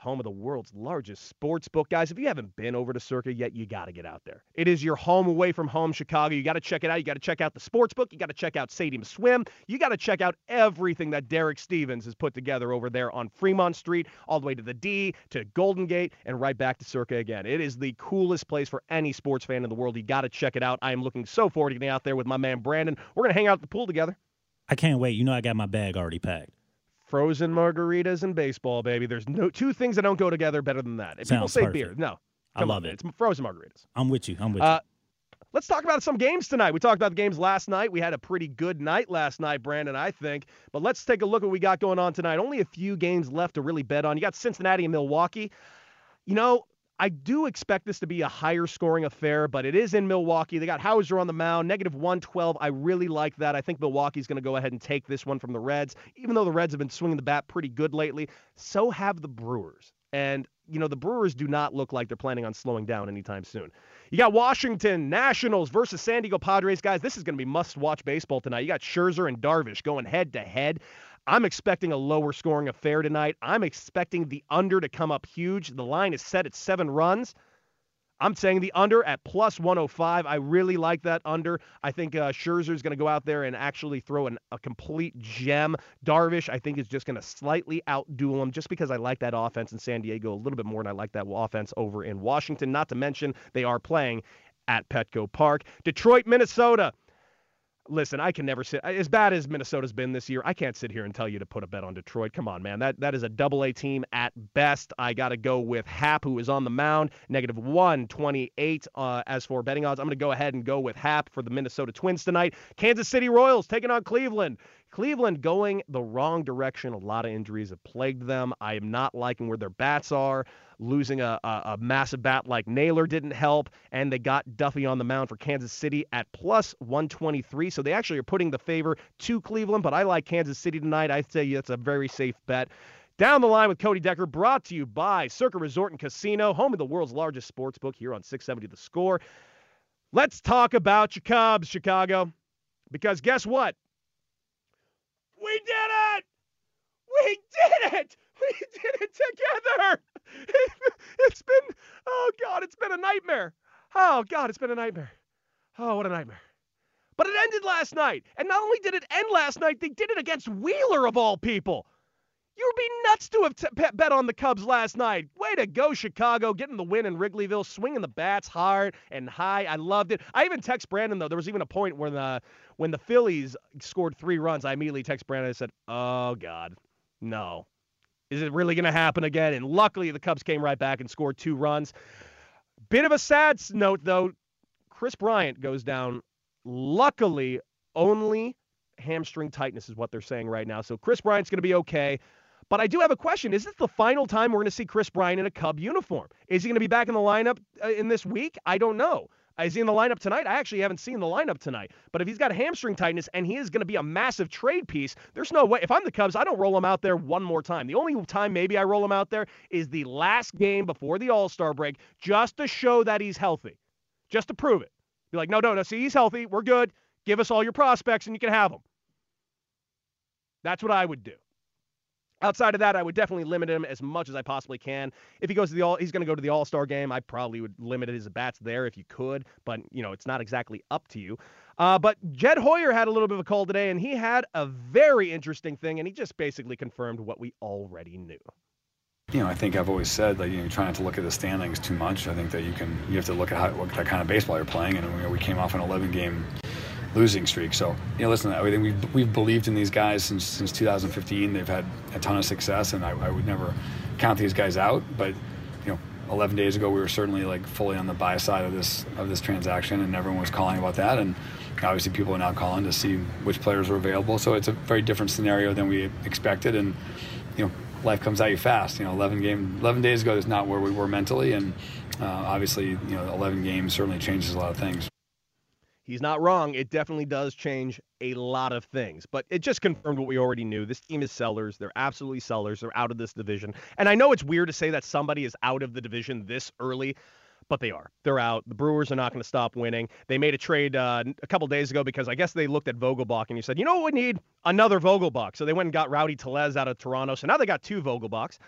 home 0.00 0.18
of 0.18 0.24
the 0.24 0.30
world's 0.30 0.72
largest 0.74 1.28
sports 1.28 1.68
book. 1.68 1.90
Guys, 1.90 2.10
if 2.10 2.18
you 2.18 2.26
haven't 2.26 2.56
been 2.56 2.74
over 2.74 2.92
to 2.92 3.00
Circa 3.00 3.32
yet, 3.32 3.54
you 3.54 3.66
got 3.66 3.84
to 3.84 3.92
get 3.92 4.06
out 4.06 4.22
there. 4.24 4.42
It 4.54 4.66
is 4.66 4.82
your 4.82 4.96
home 4.96 5.26
away 5.26 5.52
from 5.52 5.68
home, 5.68 5.92
Chicago. 5.92 6.34
You 6.34 6.42
got 6.42 6.54
to 6.54 6.60
check 6.60 6.84
it 6.84 6.90
out. 6.90 6.96
You 6.96 7.04
got 7.04 7.14
to 7.14 7.20
check 7.20 7.40
out 7.40 7.52
the 7.52 7.60
sports 7.60 7.92
book. 7.92 8.12
You 8.12 8.18
got 8.18 8.30
to 8.30 8.34
check 8.34 8.56
out 8.56 8.70
Stadium 8.70 9.04
Swim. 9.04 9.44
You 9.66 9.78
got 9.78 9.90
to 9.90 9.96
check 9.96 10.20
out 10.20 10.36
everything 10.48 11.10
that 11.10 11.28
Derek 11.28 11.58
Stevens 11.58 12.06
has 12.06 12.14
put 12.14 12.32
together 12.32 12.72
over 12.72 12.88
there 12.88 13.12
on 13.12 13.28
Fremont 13.28 13.76
Street, 13.76 14.06
all 14.26 14.40
the 14.40 14.46
way 14.46 14.54
to 14.54 14.62
the 14.62 14.74
D, 14.74 15.14
to 15.30 15.44
Golden 15.44 15.86
Gate, 15.86 16.14
and 16.24 16.40
right 16.40 16.56
back 16.56 16.78
to 16.78 16.84
Circa 16.84 17.16
again. 17.16 17.44
It 17.44 17.60
is 17.60 17.76
the 17.76 17.94
coolest 17.98 18.48
place 18.48 18.68
for 18.68 18.82
any 18.88 19.12
sports 19.12 19.44
fan 19.44 19.64
in 19.64 19.68
the 19.68 19.76
world. 19.76 19.96
You 19.96 20.02
got 20.02 20.22
to 20.22 20.28
check 20.30 20.56
it 20.56 20.62
out. 20.62 20.78
I 20.80 20.92
am 20.92 21.02
looking 21.02 21.26
so 21.26 21.48
forward 21.48 21.70
to 21.70 21.74
getting 21.74 21.88
out 21.88 22.04
there 22.04 22.16
with 22.16 22.26
my 22.26 22.38
man 22.38 22.60
Brandon. 22.60 22.96
We're 23.14 23.24
going 23.24 23.34
to 23.34 23.38
hang 23.38 23.48
out 23.48 23.54
at 23.54 23.60
the 23.60 23.68
pool 23.68 23.86
together. 23.86 24.16
I 24.68 24.76
can't 24.76 24.98
wait. 24.98 25.16
You 25.16 25.24
know, 25.24 25.32
I 25.32 25.40
got 25.40 25.56
my 25.56 25.66
bag 25.66 25.96
already 25.96 26.20
packed 26.20 26.50
frozen 27.10 27.52
margaritas 27.52 28.22
and 28.22 28.34
baseball, 28.34 28.82
baby. 28.82 29.06
There's 29.06 29.28
no 29.28 29.50
two 29.50 29.72
things 29.72 29.96
that 29.96 30.02
don't 30.02 30.18
go 30.18 30.30
together 30.30 30.62
better 30.62 30.80
than 30.80 30.96
that. 30.98 31.18
If 31.18 31.26
Sounds 31.26 31.38
people 31.38 31.48
say 31.48 31.60
perfect. 31.62 31.74
beer, 31.74 31.94
no. 31.96 32.18
I 32.54 32.64
love 32.64 32.84
on, 32.84 32.86
it. 32.86 32.94
It's 32.94 33.02
frozen 33.18 33.44
margaritas. 33.44 33.86
I'm 33.94 34.08
with 34.08 34.28
you. 34.28 34.36
I'm 34.40 34.52
with 34.52 34.62
uh, 34.62 34.80
you. 34.82 34.88
Let's 35.52 35.66
talk 35.66 35.82
about 35.82 36.02
some 36.02 36.16
games 36.16 36.46
tonight. 36.46 36.72
We 36.72 36.78
talked 36.78 36.96
about 36.96 37.10
the 37.10 37.16
games 37.16 37.38
last 37.38 37.68
night. 37.68 37.90
We 37.90 38.00
had 38.00 38.14
a 38.14 38.18
pretty 38.18 38.46
good 38.46 38.80
night 38.80 39.10
last 39.10 39.40
night, 39.40 39.62
Brandon, 39.62 39.96
I 39.96 40.12
think. 40.12 40.46
But 40.72 40.82
let's 40.82 41.04
take 41.04 41.22
a 41.22 41.26
look 41.26 41.42
at 41.42 41.46
what 41.46 41.52
we 41.52 41.58
got 41.58 41.80
going 41.80 41.98
on 41.98 42.12
tonight. 42.12 42.38
Only 42.38 42.60
a 42.60 42.64
few 42.64 42.96
games 42.96 43.30
left 43.30 43.54
to 43.54 43.62
really 43.62 43.82
bet 43.82 44.04
on. 44.04 44.16
You 44.16 44.20
got 44.20 44.36
Cincinnati 44.36 44.84
and 44.84 44.92
Milwaukee. 44.92 45.50
You 46.26 46.36
know, 46.36 46.64
I 47.00 47.08
do 47.08 47.46
expect 47.46 47.86
this 47.86 47.98
to 48.00 48.06
be 48.06 48.20
a 48.20 48.28
higher 48.28 48.66
scoring 48.66 49.06
affair, 49.06 49.48
but 49.48 49.64
it 49.64 49.74
is 49.74 49.94
in 49.94 50.06
Milwaukee. 50.06 50.58
They 50.58 50.66
got 50.66 50.80
Houser 50.80 51.18
on 51.18 51.26
the 51.26 51.32
mound, 51.32 51.66
negative 51.66 51.94
112. 51.94 52.58
I 52.60 52.66
really 52.66 53.08
like 53.08 53.34
that. 53.36 53.56
I 53.56 53.62
think 53.62 53.80
Milwaukee's 53.80 54.26
going 54.26 54.36
to 54.36 54.42
go 54.42 54.56
ahead 54.56 54.72
and 54.72 54.80
take 54.80 55.06
this 55.06 55.24
one 55.24 55.38
from 55.38 55.54
the 55.54 55.58
Reds, 55.58 55.96
even 56.16 56.34
though 56.34 56.44
the 56.44 56.52
Reds 56.52 56.74
have 56.74 56.78
been 56.78 56.90
swinging 56.90 57.16
the 57.16 57.22
bat 57.22 57.48
pretty 57.48 57.68
good 57.70 57.94
lately. 57.94 58.28
So 58.56 58.90
have 58.90 59.22
the 59.22 59.28
Brewers. 59.28 59.94
And, 60.12 60.46
you 60.68 60.78
know, 60.78 60.88
the 60.88 60.96
Brewers 60.96 61.34
do 61.34 61.48
not 61.48 61.72
look 61.74 61.94
like 61.94 62.08
they're 62.08 62.18
planning 62.18 62.44
on 62.44 62.52
slowing 62.52 62.84
down 62.84 63.08
anytime 63.08 63.44
soon. 63.44 63.70
You 64.10 64.18
got 64.18 64.34
Washington 64.34 65.08
Nationals 65.08 65.70
versus 65.70 66.02
San 66.02 66.20
Diego 66.20 66.38
Padres. 66.38 66.82
Guys, 66.82 67.00
this 67.00 67.16
is 67.16 67.22
going 67.22 67.34
to 67.34 67.38
be 67.38 67.46
must 67.46 67.78
watch 67.78 68.04
baseball 68.04 68.42
tonight. 68.42 68.60
You 68.60 68.66
got 68.66 68.80
Scherzer 68.82 69.26
and 69.26 69.38
Darvish 69.38 69.82
going 69.82 70.04
head 70.04 70.34
to 70.34 70.40
head. 70.40 70.80
I'm 71.30 71.44
expecting 71.44 71.92
a 71.92 71.96
lower 71.96 72.32
scoring 72.32 72.66
affair 72.66 73.02
tonight. 73.02 73.36
I'm 73.40 73.62
expecting 73.62 74.26
the 74.26 74.42
under 74.50 74.80
to 74.80 74.88
come 74.88 75.12
up 75.12 75.24
huge. 75.24 75.68
The 75.68 75.84
line 75.84 76.12
is 76.12 76.22
set 76.22 76.44
at 76.44 76.56
seven 76.56 76.90
runs. 76.90 77.36
I'm 78.20 78.34
saying 78.34 78.58
the 78.58 78.72
under 78.74 79.04
at 79.04 79.22
plus 79.22 79.60
105. 79.60 80.26
I 80.26 80.34
really 80.34 80.76
like 80.76 81.02
that 81.02 81.22
under. 81.24 81.60
I 81.84 81.92
think 81.92 82.16
uh, 82.16 82.32
Scherzer 82.32 82.74
is 82.74 82.82
going 82.82 82.90
to 82.90 82.96
go 82.96 83.06
out 83.06 83.26
there 83.26 83.44
and 83.44 83.54
actually 83.54 84.00
throw 84.00 84.26
an, 84.26 84.38
a 84.50 84.58
complete 84.58 85.16
gem. 85.18 85.76
Darvish, 86.04 86.48
I 86.48 86.58
think, 86.58 86.78
is 86.78 86.88
just 86.88 87.06
going 87.06 87.14
to 87.14 87.22
slightly 87.22 87.80
outduel 87.86 88.42
him 88.42 88.50
just 88.50 88.68
because 88.68 88.90
I 88.90 88.96
like 88.96 89.20
that 89.20 89.32
offense 89.32 89.70
in 89.70 89.78
San 89.78 90.00
Diego 90.00 90.32
a 90.32 90.34
little 90.34 90.56
bit 90.56 90.66
more 90.66 90.82
than 90.82 90.88
I 90.88 90.94
like 90.96 91.12
that 91.12 91.26
offense 91.30 91.72
over 91.76 92.02
in 92.02 92.20
Washington. 92.20 92.72
Not 92.72 92.88
to 92.88 92.96
mention, 92.96 93.36
they 93.52 93.62
are 93.62 93.78
playing 93.78 94.24
at 94.66 94.88
Petco 94.88 95.30
Park. 95.30 95.62
Detroit, 95.84 96.26
Minnesota 96.26 96.92
listen, 97.90 98.20
I 98.20 98.32
can 98.32 98.46
never 98.46 98.64
sit 98.64 98.80
as 98.84 99.08
bad 99.08 99.32
as 99.32 99.48
Minnesota's 99.48 99.92
been 99.92 100.12
this 100.12 100.28
year. 100.28 100.42
I 100.44 100.54
can't 100.54 100.76
sit 100.76 100.90
here 100.90 101.04
and 101.04 101.14
tell 101.14 101.28
you 101.28 101.38
to 101.38 101.46
put 101.46 101.64
a 101.64 101.66
bet 101.66 101.84
on 101.84 101.94
Detroit. 101.94 102.32
Come 102.32 102.48
on, 102.48 102.62
man. 102.62 102.78
That 102.78 102.98
that 103.00 103.14
is 103.14 103.22
a 103.22 103.28
double 103.28 103.64
A 103.64 103.72
team 103.72 104.04
at 104.12 104.32
best. 104.54 104.92
I 104.98 105.12
got 105.12 105.30
to 105.30 105.36
go 105.36 105.60
with 105.60 105.86
Happ, 105.86 106.24
who 106.24 106.38
is 106.38 106.48
on 106.48 106.64
the 106.64 106.70
mound, 106.70 107.10
negative 107.28 107.58
128. 107.58 108.86
Uh, 108.94 109.22
as 109.26 109.44
for 109.44 109.62
betting 109.62 109.84
odds, 109.84 110.00
I'm 110.00 110.06
going 110.06 110.10
to 110.10 110.16
go 110.16 110.32
ahead 110.32 110.54
and 110.54 110.64
go 110.64 110.80
with 110.80 110.96
Happ 110.96 111.30
for 111.30 111.42
the 111.42 111.50
Minnesota 111.50 111.92
Twins 111.92 112.24
tonight. 112.24 112.54
Kansas 112.76 113.08
City 113.08 113.28
Royals 113.28 113.66
taking 113.66 113.90
on 113.90 114.04
Cleveland. 114.04 114.58
Cleveland 114.90 115.40
going 115.40 115.82
the 115.88 116.02
wrong 116.02 116.42
direction. 116.42 116.92
A 116.92 116.98
lot 116.98 117.24
of 117.24 117.30
injuries 117.30 117.70
have 117.70 117.82
plagued 117.84 118.26
them. 118.26 118.52
I 118.60 118.74
am 118.74 118.90
not 118.90 119.14
liking 119.14 119.46
where 119.48 119.56
their 119.56 119.70
bats 119.70 120.10
are. 120.10 120.44
Losing 120.80 121.20
a, 121.20 121.38
a, 121.44 121.62
a, 121.64 121.76
massive 121.78 122.22
bat 122.22 122.46
like 122.46 122.66
Naylor 122.66 123.06
didn't 123.06 123.32
help, 123.32 123.68
and 123.92 124.10
they 124.10 124.18
got 124.18 124.56
Duffy 124.56 124.86
on 124.86 124.96
the 124.96 125.04
mound 125.04 125.28
for 125.28 125.36
Kansas 125.36 125.72
City 125.72 126.06
at 126.12 126.26
plus 126.32 126.74
123. 126.78 127.68
So 127.68 127.82
they 127.82 127.92
actually 127.92 128.18
are 128.18 128.24
putting 128.24 128.50
the 128.50 128.58
favor 128.58 128.96
to 129.18 129.40
Cleveland, 129.42 129.82
but 129.82 129.92
I 129.92 130.04
like 130.04 130.24
Kansas 130.24 130.58
City 130.58 130.80
tonight. 130.80 131.10
I'd 131.10 131.26
you, 131.34 131.56
that's 131.56 131.68
a 131.68 131.76
very 131.76 132.08
safe 132.08 132.34
bet. 132.46 132.68
Down 133.18 133.42
the 133.42 133.46
line 133.46 133.68
with 133.68 133.78
Cody 133.78 134.00
Decker, 134.00 134.24
brought 134.24 134.64
to 134.64 134.74
you 134.74 134.86
by 134.86 135.28
Circa 135.28 135.58
Resort 135.58 135.92
and 135.92 136.00
Casino, 136.00 136.54
home 136.54 136.72
of 136.72 136.78
the 136.78 136.86
world's 136.86 137.12
largest 137.12 137.46
sports 137.46 137.76
book 137.76 137.94
here 137.94 138.14
on 138.14 138.22
670 138.22 138.66
The 138.66 138.78
Score. 138.78 139.20
Let's 140.12 140.40
talk 140.40 140.72
about 140.72 141.14
your 141.14 141.22
Cubs, 141.22 141.68
Chicago. 141.68 142.32
Because 142.90 143.20
guess 143.20 143.46
what? 143.46 143.76
We 145.42 145.60
did 145.66 145.90
it! 146.16 146.24
We 147.22 147.38
did 147.52 148.00
it! 148.00 148.16
We 148.40 148.48
did 148.82 149.02
it 149.02 149.14
together! 149.14 150.02
It's 151.26 151.42
been, 151.42 151.76
oh 152.06 152.30
God, 152.42 152.62
it's 152.62 152.76
been 152.76 152.92
a 152.92 152.96
nightmare. 152.96 153.52
Oh 153.94 154.24
God, 154.28 154.48
it's 154.48 154.58
been 154.58 154.70
a 154.70 154.74
nightmare. 154.74 155.10
Oh, 155.78 155.96
what 155.96 156.06
a 156.06 156.08
nightmare. 156.08 156.40
But 157.16 157.26
it 157.26 157.34
ended 157.42 157.64
last 157.64 157.94
night. 157.94 158.24
And 158.36 158.48
not 158.48 158.62
only 158.62 158.78
did 158.78 158.94
it 158.94 159.04
end 159.10 159.26
last 159.30 159.60
night, 159.60 159.80
they 159.80 159.88
did 159.88 160.10
it 160.10 160.18
against 160.18 160.48
Wheeler, 160.48 161.06
of 161.06 161.16
all 161.16 161.36
people. 161.36 161.86
You 162.60 162.66
would 162.66 162.76
be 162.76 162.90
nuts 163.08 163.28
to 163.30 163.42
have 163.44 163.56
t- 163.56 163.96
bet 163.96 164.12
on 164.12 164.26
the 164.26 164.34
Cubs 164.34 164.64
last 164.64 164.98
night. 164.98 165.28
Way 165.34 165.54
to 165.54 165.66
go, 165.66 165.94
Chicago, 165.94 166.52
getting 166.52 166.76
the 166.76 166.84
win 166.84 167.06
in 167.06 167.16
Wrigleyville, 167.16 167.64
swinging 167.64 168.02
the 168.02 168.08
bats 168.08 168.48
hard 168.48 168.96
and 169.10 169.30
high. 169.30 169.64
I 169.64 169.76
loved 169.76 170.12
it. 170.12 170.20
I 170.34 170.44
even 170.44 170.60
text 170.60 170.90
Brandon 170.90 171.18
though. 171.18 171.28
There 171.28 171.36
was 171.36 171.48
even 171.48 171.62
a 171.62 171.66
point 171.66 171.96
where 171.96 172.10
the 172.10 172.20
uh, 172.20 172.40
when 172.76 172.90
the 172.90 172.98
Phillies 172.98 173.56
scored 173.80 174.14
three 174.14 174.36
runs, 174.36 174.66
I 174.66 174.74
immediately 174.74 175.02
text 175.02 175.26
Brandon 175.26 175.46
and 175.46 175.56
said, 175.56 175.70
"Oh 175.88 176.34
God, 176.34 176.74
no, 177.22 177.66
is 178.28 178.42
it 178.42 178.52
really 178.52 178.74
going 178.74 178.84
to 178.84 178.92
happen 178.92 179.24
again?" 179.24 179.54
And 179.54 179.64
luckily, 179.64 180.10
the 180.10 180.20
Cubs 180.20 180.42
came 180.42 180.62
right 180.62 180.78
back 180.78 181.00
and 181.00 181.08
scored 181.08 181.38
two 181.38 181.56
runs. 181.56 181.94
Bit 182.90 183.06
of 183.06 183.12
a 183.12 183.18
sad 183.18 183.58
note 183.72 184.00
though. 184.02 184.32
Kris 184.90 185.14
Bryant 185.14 185.62
goes 185.62 185.82
down. 185.82 186.20
Luckily, 186.66 187.58
only 187.96 188.54
hamstring 188.98 189.50
tightness 189.50 189.88
is 189.88 189.96
what 189.96 190.10
they're 190.10 190.20
saying 190.20 190.46
right 190.46 190.66
now. 190.66 190.82
So 190.82 190.98
Kris 190.98 191.22
Bryant's 191.22 191.48
going 191.48 191.56
to 191.56 191.62
be 191.62 191.72
okay. 191.74 192.18
But 192.70 192.80
I 192.80 192.86
do 192.86 193.00
have 193.00 193.10
a 193.10 193.16
question. 193.16 193.52
Is 193.52 193.64
this 193.64 193.74
the 193.74 193.88
final 193.88 194.26
time 194.26 194.52
we're 194.52 194.58
going 194.58 194.66
to 194.66 194.70
see 194.70 194.86
Kris 194.86 195.10
Bryant 195.10 195.40
in 195.40 195.44
a 195.44 195.50
Cub 195.50 195.80
uniform? 195.80 196.28
Is 196.46 196.62
he 196.62 196.68
going 196.68 196.76
to 196.76 196.80
be 196.80 196.86
back 196.86 197.08
in 197.08 197.14
the 197.14 197.20
lineup 197.20 197.58
uh, 197.84 197.90
in 197.90 198.08
this 198.08 198.24
week? 198.24 198.56
I 198.64 198.78
don't 198.78 198.96
know. 198.96 199.28
Is 199.60 199.74
he 199.74 199.80
in 199.80 199.86
the 199.86 199.92
lineup 199.92 200.20
tonight? 200.20 200.46
I 200.46 200.54
actually 200.54 200.80
haven't 200.80 201.00
seen 201.00 201.18
the 201.20 201.26
lineup 201.26 201.58
tonight. 201.58 201.90
But 202.12 202.22
if 202.22 202.28
he's 202.28 202.38
got 202.38 202.52
hamstring 202.54 202.94
tightness 202.94 203.28
and 203.34 203.44
he 203.44 203.56
is 203.56 203.70
going 203.70 203.80
to 203.80 203.86
be 203.86 203.96
a 203.96 204.02
massive 204.02 204.48
trade 204.48 204.88
piece, 204.88 205.16
there's 205.34 205.52
no 205.52 205.64
way. 205.64 205.80
If 205.82 205.90
I'm 205.90 206.04
the 206.04 206.12
Cubs, 206.12 206.36
I 206.36 206.44
don't 206.44 206.58
roll 206.58 206.78
him 206.78 206.84
out 206.84 207.02
there 207.02 207.16
one 207.16 207.42
more 207.42 207.60
time. 207.60 207.88
The 207.88 207.96
only 207.96 208.24
time 208.24 208.52
maybe 208.52 208.78
I 208.78 208.84
roll 208.84 209.04
him 209.04 209.12
out 209.12 209.30
there 209.30 209.46
is 209.70 209.88
the 209.88 210.04
last 210.04 210.54
game 210.54 210.86
before 210.86 211.18
the 211.18 211.30
All 211.30 211.48
Star 211.48 211.74
break, 211.74 211.96
just 212.20 212.56
to 212.58 212.68
show 212.68 213.02
that 213.04 213.20
he's 213.20 213.36
healthy, 213.36 213.76
just 214.30 214.48
to 214.48 214.54
prove 214.54 214.80
it. 214.80 214.92
Be 215.32 215.38
like, 215.38 215.50
no, 215.50 215.58
no, 215.60 215.74
no. 215.74 215.82
See, 215.82 216.00
he's 216.00 216.14
healthy. 216.14 216.46
We're 216.46 216.62
good. 216.62 216.92
Give 217.26 217.40
us 217.40 217.50
all 217.50 217.62
your 217.62 217.72
prospects 217.72 218.26
and 218.26 218.34
you 218.34 218.40
can 218.40 218.50
have 218.50 218.70
them. 218.70 218.80
That's 220.62 220.82
what 220.82 220.92
I 220.92 221.04
would 221.04 221.24
do. 221.24 221.34
Outside 222.42 222.74
of 222.74 222.78
that, 222.78 222.96
I 222.96 223.02
would 223.02 223.14
definitely 223.14 223.44
limit 223.44 223.68
him 223.68 223.84
as 223.84 224.00
much 224.00 224.28
as 224.28 224.34
I 224.34 224.42
possibly 224.42 224.78
can. 224.78 225.12
If 225.40 225.50
he 225.50 225.54
goes 225.54 225.68
to 225.68 225.74
the 225.74 225.82
all, 225.82 225.96
he's 225.96 226.10
going 226.10 226.22
to 226.22 226.26
go 226.26 226.34
to 226.34 226.40
the 226.40 226.48
All 226.48 226.64
Star 226.64 226.86
game. 226.86 227.12
I 227.12 227.20
probably 227.20 227.60
would 227.60 227.74
limit 227.78 228.08
his 228.08 228.28
bats 228.28 228.58
there 228.60 228.86
if 228.86 228.96
you 228.96 229.04
could, 229.08 229.44
but 229.64 229.80
you 229.90 230.02
know 230.02 230.12
it's 230.12 230.26
not 230.26 230.40
exactly 230.40 230.82
up 230.90 231.06
to 231.08 231.20
you. 231.20 231.38
Uh, 231.78 231.98
but 231.98 232.16
Jed 232.32 232.58
Hoyer 232.58 232.92
had 232.92 233.08
a 233.08 233.10
little 233.10 233.28
bit 233.28 233.34
of 233.34 233.40
a 233.40 233.44
call 233.44 233.66
today, 233.66 233.90
and 233.90 234.00
he 234.00 234.14
had 234.14 234.44
a 234.54 234.66
very 234.66 235.32
interesting 235.32 235.76
thing, 235.76 235.98
and 235.98 236.06
he 236.06 236.12
just 236.12 236.36
basically 236.36 236.76
confirmed 236.76 237.20
what 237.20 237.40
we 237.40 237.52
already 237.62 238.18
knew. 238.18 238.38
You 239.32 239.40
know, 239.40 239.46
I 239.46 239.54
think 239.54 239.76
I've 239.76 239.88
always 239.88 240.10
said 240.10 240.38
that 240.38 240.48
you 240.48 240.62
know, 240.62 240.68
try 240.68 240.86
not 240.86 240.96
to 240.96 241.02
look 241.02 241.16
at 241.16 241.24
the 241.24 241.30
standings 241.30 241.78
too 241.78 241.94
much. 241.94 242.26
I 242.26 242.34
think 242.34 242.50
that 242.50 242.62
you 242.62 242.72
can 242.72 242.98
you 243.08 243.16
have 243.16 243.26
to 243.26 243.34
look 243.34 243.52
at 243.52 243.58
how, 243.58 243.70
what 243.78 243.90
kind 243.90 244.22
of 244.22 244.26
baseball 244.26 244.56
you're 244.56 244.64
playing, 244.64 244.96
and 244.96 245.06
you 245.06 245.22
know, 245.22 245.30
we 245.30 245.38
came 245.38 245.58
off 245.58 245.74
an 245.74 245.80
11 245.80 246.10
game 246.10 246.44
losing 247.14 247.46
streak. 247.46 247.74
So, 247.74 247.94
you 248.18 248.24
know, 248.24 248.30
listen, 248.30 248.52
I 248.52 248.62
think 248.62 248.82
we've, 248.82 249.14
we've 249.14 249.32
believed 249.32 249.68
in 249.68 249.74
these 249.74 249.90
guys 249.90 250.24
since, 250.24 250.44
since 250.44 250.70
2015. 250.72 251.52
They've 251.52 251.66
had 251.66 251.84
a 252.14 252.18
ton 252.18 252.36
of 252.36 252.44
success, 252.44 252.92
and 252.92 253.04
I, 253.04 253.10
I 253.10 253.30
would 253.30 253.46
never 253.46 253.74
count 254.18 254.38
these 254.38 254.52
guys 254.52 254.76
out. 254.76 255.02
But, 255.16 255.34
you 255.84 255.92
know, 255.92 255.98
11 256.30 256.56
days 256.56 256.76
ago, 256.76 256.88
we 256.90 257.00
were 257.00 257.08
certainly 257.08 257.44
like 257.44 257.66
fully 257.66 257.96
on 257.96 258.06
the 258.06 258.14
buy 258.14 258.36
side 258.36 258.64
of 258.64 258.72
this 258.72 259.04
of 259.18 259.28
this 259.28 259.40
transaction, 259.40 260.00
and 260.00 260.14
everyone 260.14 260.40
was 260.40 260.50
calling 260.50 260.78
about 260.78 260.94
that. 260.96 261.18
And 261.18 261.34
obviously, 261.82 262.12
people 262.12 262.34
are 262.34 262.38
now 262.38 262.52
calling 262.52 262.84
to 262.84 262.92
see 262.92 263.16
which 263.44 263.60
players 263.60 263.88
were 263.88 263.96
available. 263.96 264.38
So 264.38 264.54
it's 264.54 264.68
a 264.68 264.72
very 264.72 265.02
different 265.02 265.30
scenario 265.30 265.74
than 265.74 265.88
we 265.88 266.10
expected. 266.24 266.76
And, 266.76 266.94
you 267.56 267.66
know, 267.66 267.72
life 268.04 268.20
comes 268.20 268.40
at 268.40 268.50
you 268.50 268.56
fast. 268.56 268.98
You 269.00 269.06
know, 269.06 269.12
11 269.12 269.40
game, 269.42 269.78
11 269.80 270.02
days 270.02 270.22
ago 270.22 270.36
is 270.36 270.46
not 270.46 270.68
where 270.68 270.80
we 270.80 270.92
were 270.92 271.08
mentally, 271.08 271.52
and 271.54 271.72
uh, 272.20 272.24
obviously, 272.26 272.90
you 272.90 273.16
know, 273.16 273.32
11 273.32 273.64
games 273.64 273.94
certainly 273.94 274.18
changes 274.18 274.54
a 274.54 274.58
lot 274.58 274.70
of 274.70 274.76
things. 274.76 275.10
He's 276.10 276.20
not 276.20 276.40
wrong. 276.40 276.74
It 276.74 276.90
definitely 276.90 277.24
does 277.24 277.54
change 277.54 278.00
a 278.20 278.34
lot 278.34 278.72
of 278.72 278.84
things, 278.86 279.26
but 279.30 279.46
it 279.48 279.60
just 279.60 279.80
confirmed 279.80 280.18
what 280.18 280.26
we 280.26 280.38
already 280.38 280.64
knew. 280.64 280.84
This 280.84 280.98
team 280.98 281.22
is 281.22 281.30
sellers. 281.30 281.78
They're 281.78 281.92
absolutely 281.94 282.40
sellers. 282.40 282.80
They're 282.80 282.96
out 282.98 283.12
of 283.12 283.16
this 283.16 283.32
division. 283.32 283.74
And 283.96 284.08
I 284.08 284.16
know 284.16 284.32
it's 284.32 284.42
weird 284.42 284.66
to 284.66 284.72
say 284.72 284.90
that 284.90 285.04
somebody 285.04 285.44
is 285.44 285.56
out 285.62 285.84
of 285.84 285.94
the 285.94 286.00
division 286.00 286.44
this 286.46 286.72
early, 286.80 287.14
but 287.68 287.78
they 287.78 287.92
are. 287.92 288.10
They're 288.24 288.40
out. 288.40 288.64
The 288.66 288.74
Brewers 288.74 289.12
are 289.12 289.16
not 289.16 289.32
going 289.32 289.40
to 289.40 289.46
stop 289.46 289.76
winning. 289.76 290.08
They 290.26 290.36
made 290.36 290.52
a 290.52 290.58
trade 290.58 290.96
uh, 290.96 291.22
a 291.44 291.46
couple 291.46 291.68
days 291.68 291.92
ago 291.92 292.02
because 292.02 292.28
I 292.28 292.34
guess 292.34 292.54
they 292.54 292.66
looked 292.66 292.88
at 292.88 292.96
Vogelbach 292.96 293.44
and 293.48 293.56
you 293.56 293.62
said, 293.62 293.78
you 293.78 293.84
know 293.84 293.94
what 293.94 294.12
we 294.12 294.20
need? 294.20 294.40
Another 294.64 294.98
Vogelbach. 294.98 295.54
So 295.54 295.64
they 295.64 295.72
went 295.72 295.86
and 295.86 295.92
got 295.92 296.10
Rowdy 296.10 296.34
Tellez 296.34 296.76
out 296.76 296.88
of 296.88 296.98
Toronto. 296.98 297.36
So 297.36 297.46
now 297.46 297.56
they 297.56 297.66
got 297.66 297.84
two 297.84 298.02
Vogelbachs. 298.02 298.58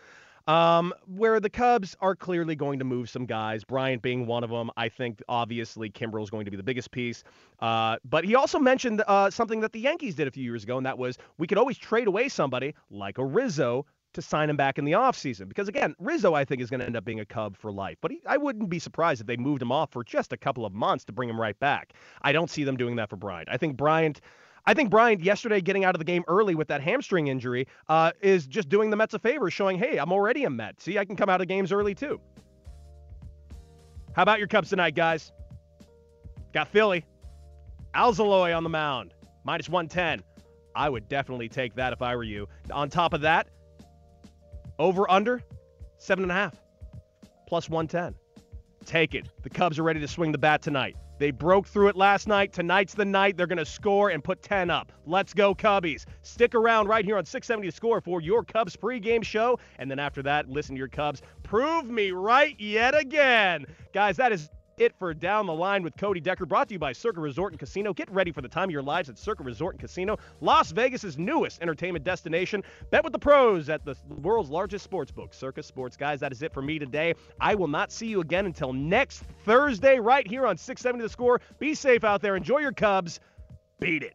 Um, 0.47 0.93
where 1.07 1.39
the 1.41 1.51
Cubs 1.51 1.97
are 2.01 2.17
clearly 2.17 2.57
going 2.57 2.79
to 2.79 2.85
move 2.85 3.09
some 3.09 3.27
guys, 3.27 3.65
Bryant 3.65 4.03
being 4.03 4.27
one 4.27 4.43
of 4.43 4.51
them. 4.51 4.71
I 4.77 4.89
think 4.89 5.23
obviously 5.29 5.91
Kimbrel 5.91 6.23
is 6.23 6.31
going 6.31 6.45
to 6.45 6.51
be 6.51 6.57
the 6.57 6.63
biggest 6.63 6.91
piece. 6.91 7.23
Uh, 7.61 7.97
but 8.05 8.25
he 8.25 8.35
also 8.35 8.59
mentioned 8.59 9.03
uh, 9.07 9.31
something 9.31 9.61
that 9.61 9.73
the 9.73 9.81
Yankees 9.81 10.15
did 10.15 10.27
a 10.27 10.31
few 10.31 10.45
years 10.45 10.65
ago, 10.65 10.77
and 10.77 10.87
that 10.87 10.99
was 10.99 11.19
we 11.39 11.47
could 11.47 11.59
always 11.59 11.79
trade 11.79 12.09
away 12.09 12.29
somebody 12.29 12.75
like 12.91 13.19
a 13.19 13.25
Rizzo 13.25 13.87
to 14.15 14.23
sign 14.23 14.51
him 14.51 14.57
back 14.57 14.79
in 14.79 14.85
the 14.85 14.93
offseason. 14.93 15.49
Because 15.49 15.69
again, 15.69 15.95
Rizzo, 15.99 16.35
I 16.35 16.45
think, 16.45 16.61
is 16.61 16.71
going 16.71 16.81
to 16.81 16.87
end 16.87 16.97
up 16.97 17.05
being 17.05 17.21
a 17.21 17.25
Cub 17.25 17.57
for 17.57 17.73
life. 17.73 17.99
But 18.01 18.11
he, 18.11 18.21
I 18.27 18.37
wouldn't 18.37 18.69
be 18.69 18.79
surprised 18.79 19.21
if 19.21 19.27
they 19.27 19.37
moved 19.37 19.63
him 19.63 19.73
off 19.73 19.91
for 19.93 20.05
just 20.05 20.33
a 20.33 20.37
couple 20.37 20.67
of 20.67 20.73
months 20.73 21.05
to 21.07 21.13
bring 21.13 21.29
him 21.29 21.41
right 21.41 21.59
back. 21.59 21.95
I 22.23 22.33
don't 22.33 22.51
see 22.51 22.65
them 22.65 22.77
doing 22.77 22.97
that 22.97 23.09
for 23.09 23.17
Bryant. 23.17 23.49
I 23.51 23.57
think 23.57 23.77
Bryant 23.77 24.21
I 24.65 24.75
think 24.75 24.91
Bryant 24.91 25.23
yesterday 25.23 25.61
getting 25.61 25.85
out 25.85 25.95
of 25.95 25.99
the 25.99 26.05
game 26.05 26.25
early 26.29 26.55
with 26.55 26.69
that 26.69 26.81
hamstring 26.81 27.27
injury 27.27 27.67
uh, 27.89 28.13
is 28.21 28.47
just 28.47 28.69
doing 28.69 28.91
the 28.91 28.97
Mets 28.97 29.15
a 29.15 29.19
favor, 29.19 29.51
showing, 29.51 29.77
hey, 29.77 29.99
I'm 29.99 30.13
already 30.13 30.45
a 30.45 30.51
Met. 30.51 30.81
See, 30.81 30.99
I 30.99 31.05
can 31.05 31.17
come 31.17 31.29
out 31.29 31.41
of 31.41 31.49
games 31.49 31.73
early 31.73 31.95
too. 31.95 32.21
How 34.13 34.23
about 34.23 34.39
your 34.39 34.49
Cubs 34.49 34.69
tonight, 34.69 34.95
guys? 34.95 35.33
Got 36.53 36.69
Philly. 36.69 37.05
Alzolay 37.95 38.57
on 38.57 38.63
the 38.63 38.71
mound, 38.71 39.15
minus 39.45 39.69
110. 39.69 40.23
I 40.75 40.89
would 40.89 41.09
definitely 41.09 41.49
take 41.49 41.75
that 41.75 41.93
if 41.93 42.01
I 42.01 42.15
were 42.15 42.23
you. 42.23 42.49
On 42.71 42.89
top 42.89 43.13
of 43.13 43.23
that, 43.23 43.49
over 44.79 45.11
under 45.11 45.43
seven 45.99 46.25
and 46.25 46.31
a 46.31 46.35
half, 46.35 46.55
plus 47.47 47.69
110. 47.69 48.15
Take 48.87 49.15
it. 49.15 49.29
The 49.43 49.51
Cubs 49.51 49.79
are 49.79 49.83
ready 49.83 50.01
to 50.01 50.09
swing 50.09 50.33
the 50.33 50.39
bat 50.39 50.63
tonight. 50.63 50.97
They 51.23 51.31
broke 51.31 51.69
through 51.69 51.87
it 51.87 51.95
last 51.95 52.27
night. 52.27 52.53
Tonight's 52.53 52.95
the 52.95 53.05
night 53.05 53.37
they're 53.37 53.47
going 53.47 53.57
to 53.57 53.65
score 53.65 54.09
and 54.09 54.25
put 54.25 54.43
10 54.43 54.71
up. 54.71 54.91
Let's 55.07 55.33
go, 55.33 55.55
Cubbies. 55.55 56.05
Stick 56.23 56.53
around 56.53 56.89
right 56.89 57.05
here 57.05 57.17
on 57.17 57.25
670 57.25 57.69
to 57.69 57.77
score 57.77 58.01
for 58.01 58.21
your 58.21 58.43
Cubs 58.43 58.75
pregame 58.75 59.23
show. 59.23 59.61
And 59.79 59.89
then 59.89 60.01
after 60.01 60.21
that, 60.25 60.49
listen 60.49 60.75
to 60.75 60.81
your 60.81 60.89
Cubs. 60.89 61.23
Prove 61.45 61.89
me 61.89 62.11
right 62.11 62.59
yet 62.59 62.99
again. 62.99 63.67
Guys, 63.95 64.17
that 64.17 64.33
is 64.33 64.51
it 64.83 64.95
for 64.99 65.15
Down 65.15 65.47
the 65.47 65.53
Line 65.53 65.83
with 65.83 65.97
Cody 65.97 66.21
Decker, 66.21 66.47
brought 66.47 66.69
to 66.69 66.75
you 66.75 66.79
by 66.79 66.93
Circa 66.93 67.21
Resort 67.21 67.53
and 67.53 67.59
Casino. 67.59 67.93
Get 67.93 68.11
ready 68.11 68.33
for 68.33 68.43
the 68.43 68.49
time 68.49 68.65
of 68.65 68.71
your 68.71 68.83
lives 68.83 69.09
at 69.09 69.19
Circa 69.19 69.43
Resort 69.43 69.75
and 69.75 69.81
Casino, 69.81 70.19
Las 70.41 70.73
Vegas's 70.73 71.17
newest 71.17 71.61
entertainment 71.63 72.05
destination. 72.05 72.63
Bet 72.91 73.05
with 73.05 73.13
the 73.13 73.19
pros 73.19 73.69
at 73.69 73.85
the 73.85 73.97
world's 74.21 74.51
largest 74.51 74.85
sports 74.85 75.11
book, 75.11 75.33
Circa 75.35 75.63
Sports. 75.63 75.97
Guys, 75.97 76.21
that 76.21 76.33
is 76.33 76.43
it 76.43 76.53
for 76.53 76.63
me 76.63 76.79
today. 76.79 77.15
I 77.41 77.55
will 77.55 77.69
not 77.69 77.93
see 77.93 78.07
you 78.07 78.21
again 78.21 78.47
until 78.47 78.73
next 78.73 79.23
Thursday, 79.45 79.99
right 79.99 80.27
here 80.27 80.47
on 80.47 80.57
670 80.57 81.03
The 81.03 81.09
Score. 81.09 81.41
Be 81.59 81.75
safe 81.75 82.05
out 82.05 82.23
there. 82.23 82.37
Enjoy 82.37 82.59
your 82.59 82.73
Cubs. 82.73 83.21
Beat 83.81 84.03
it. 84.03 84.15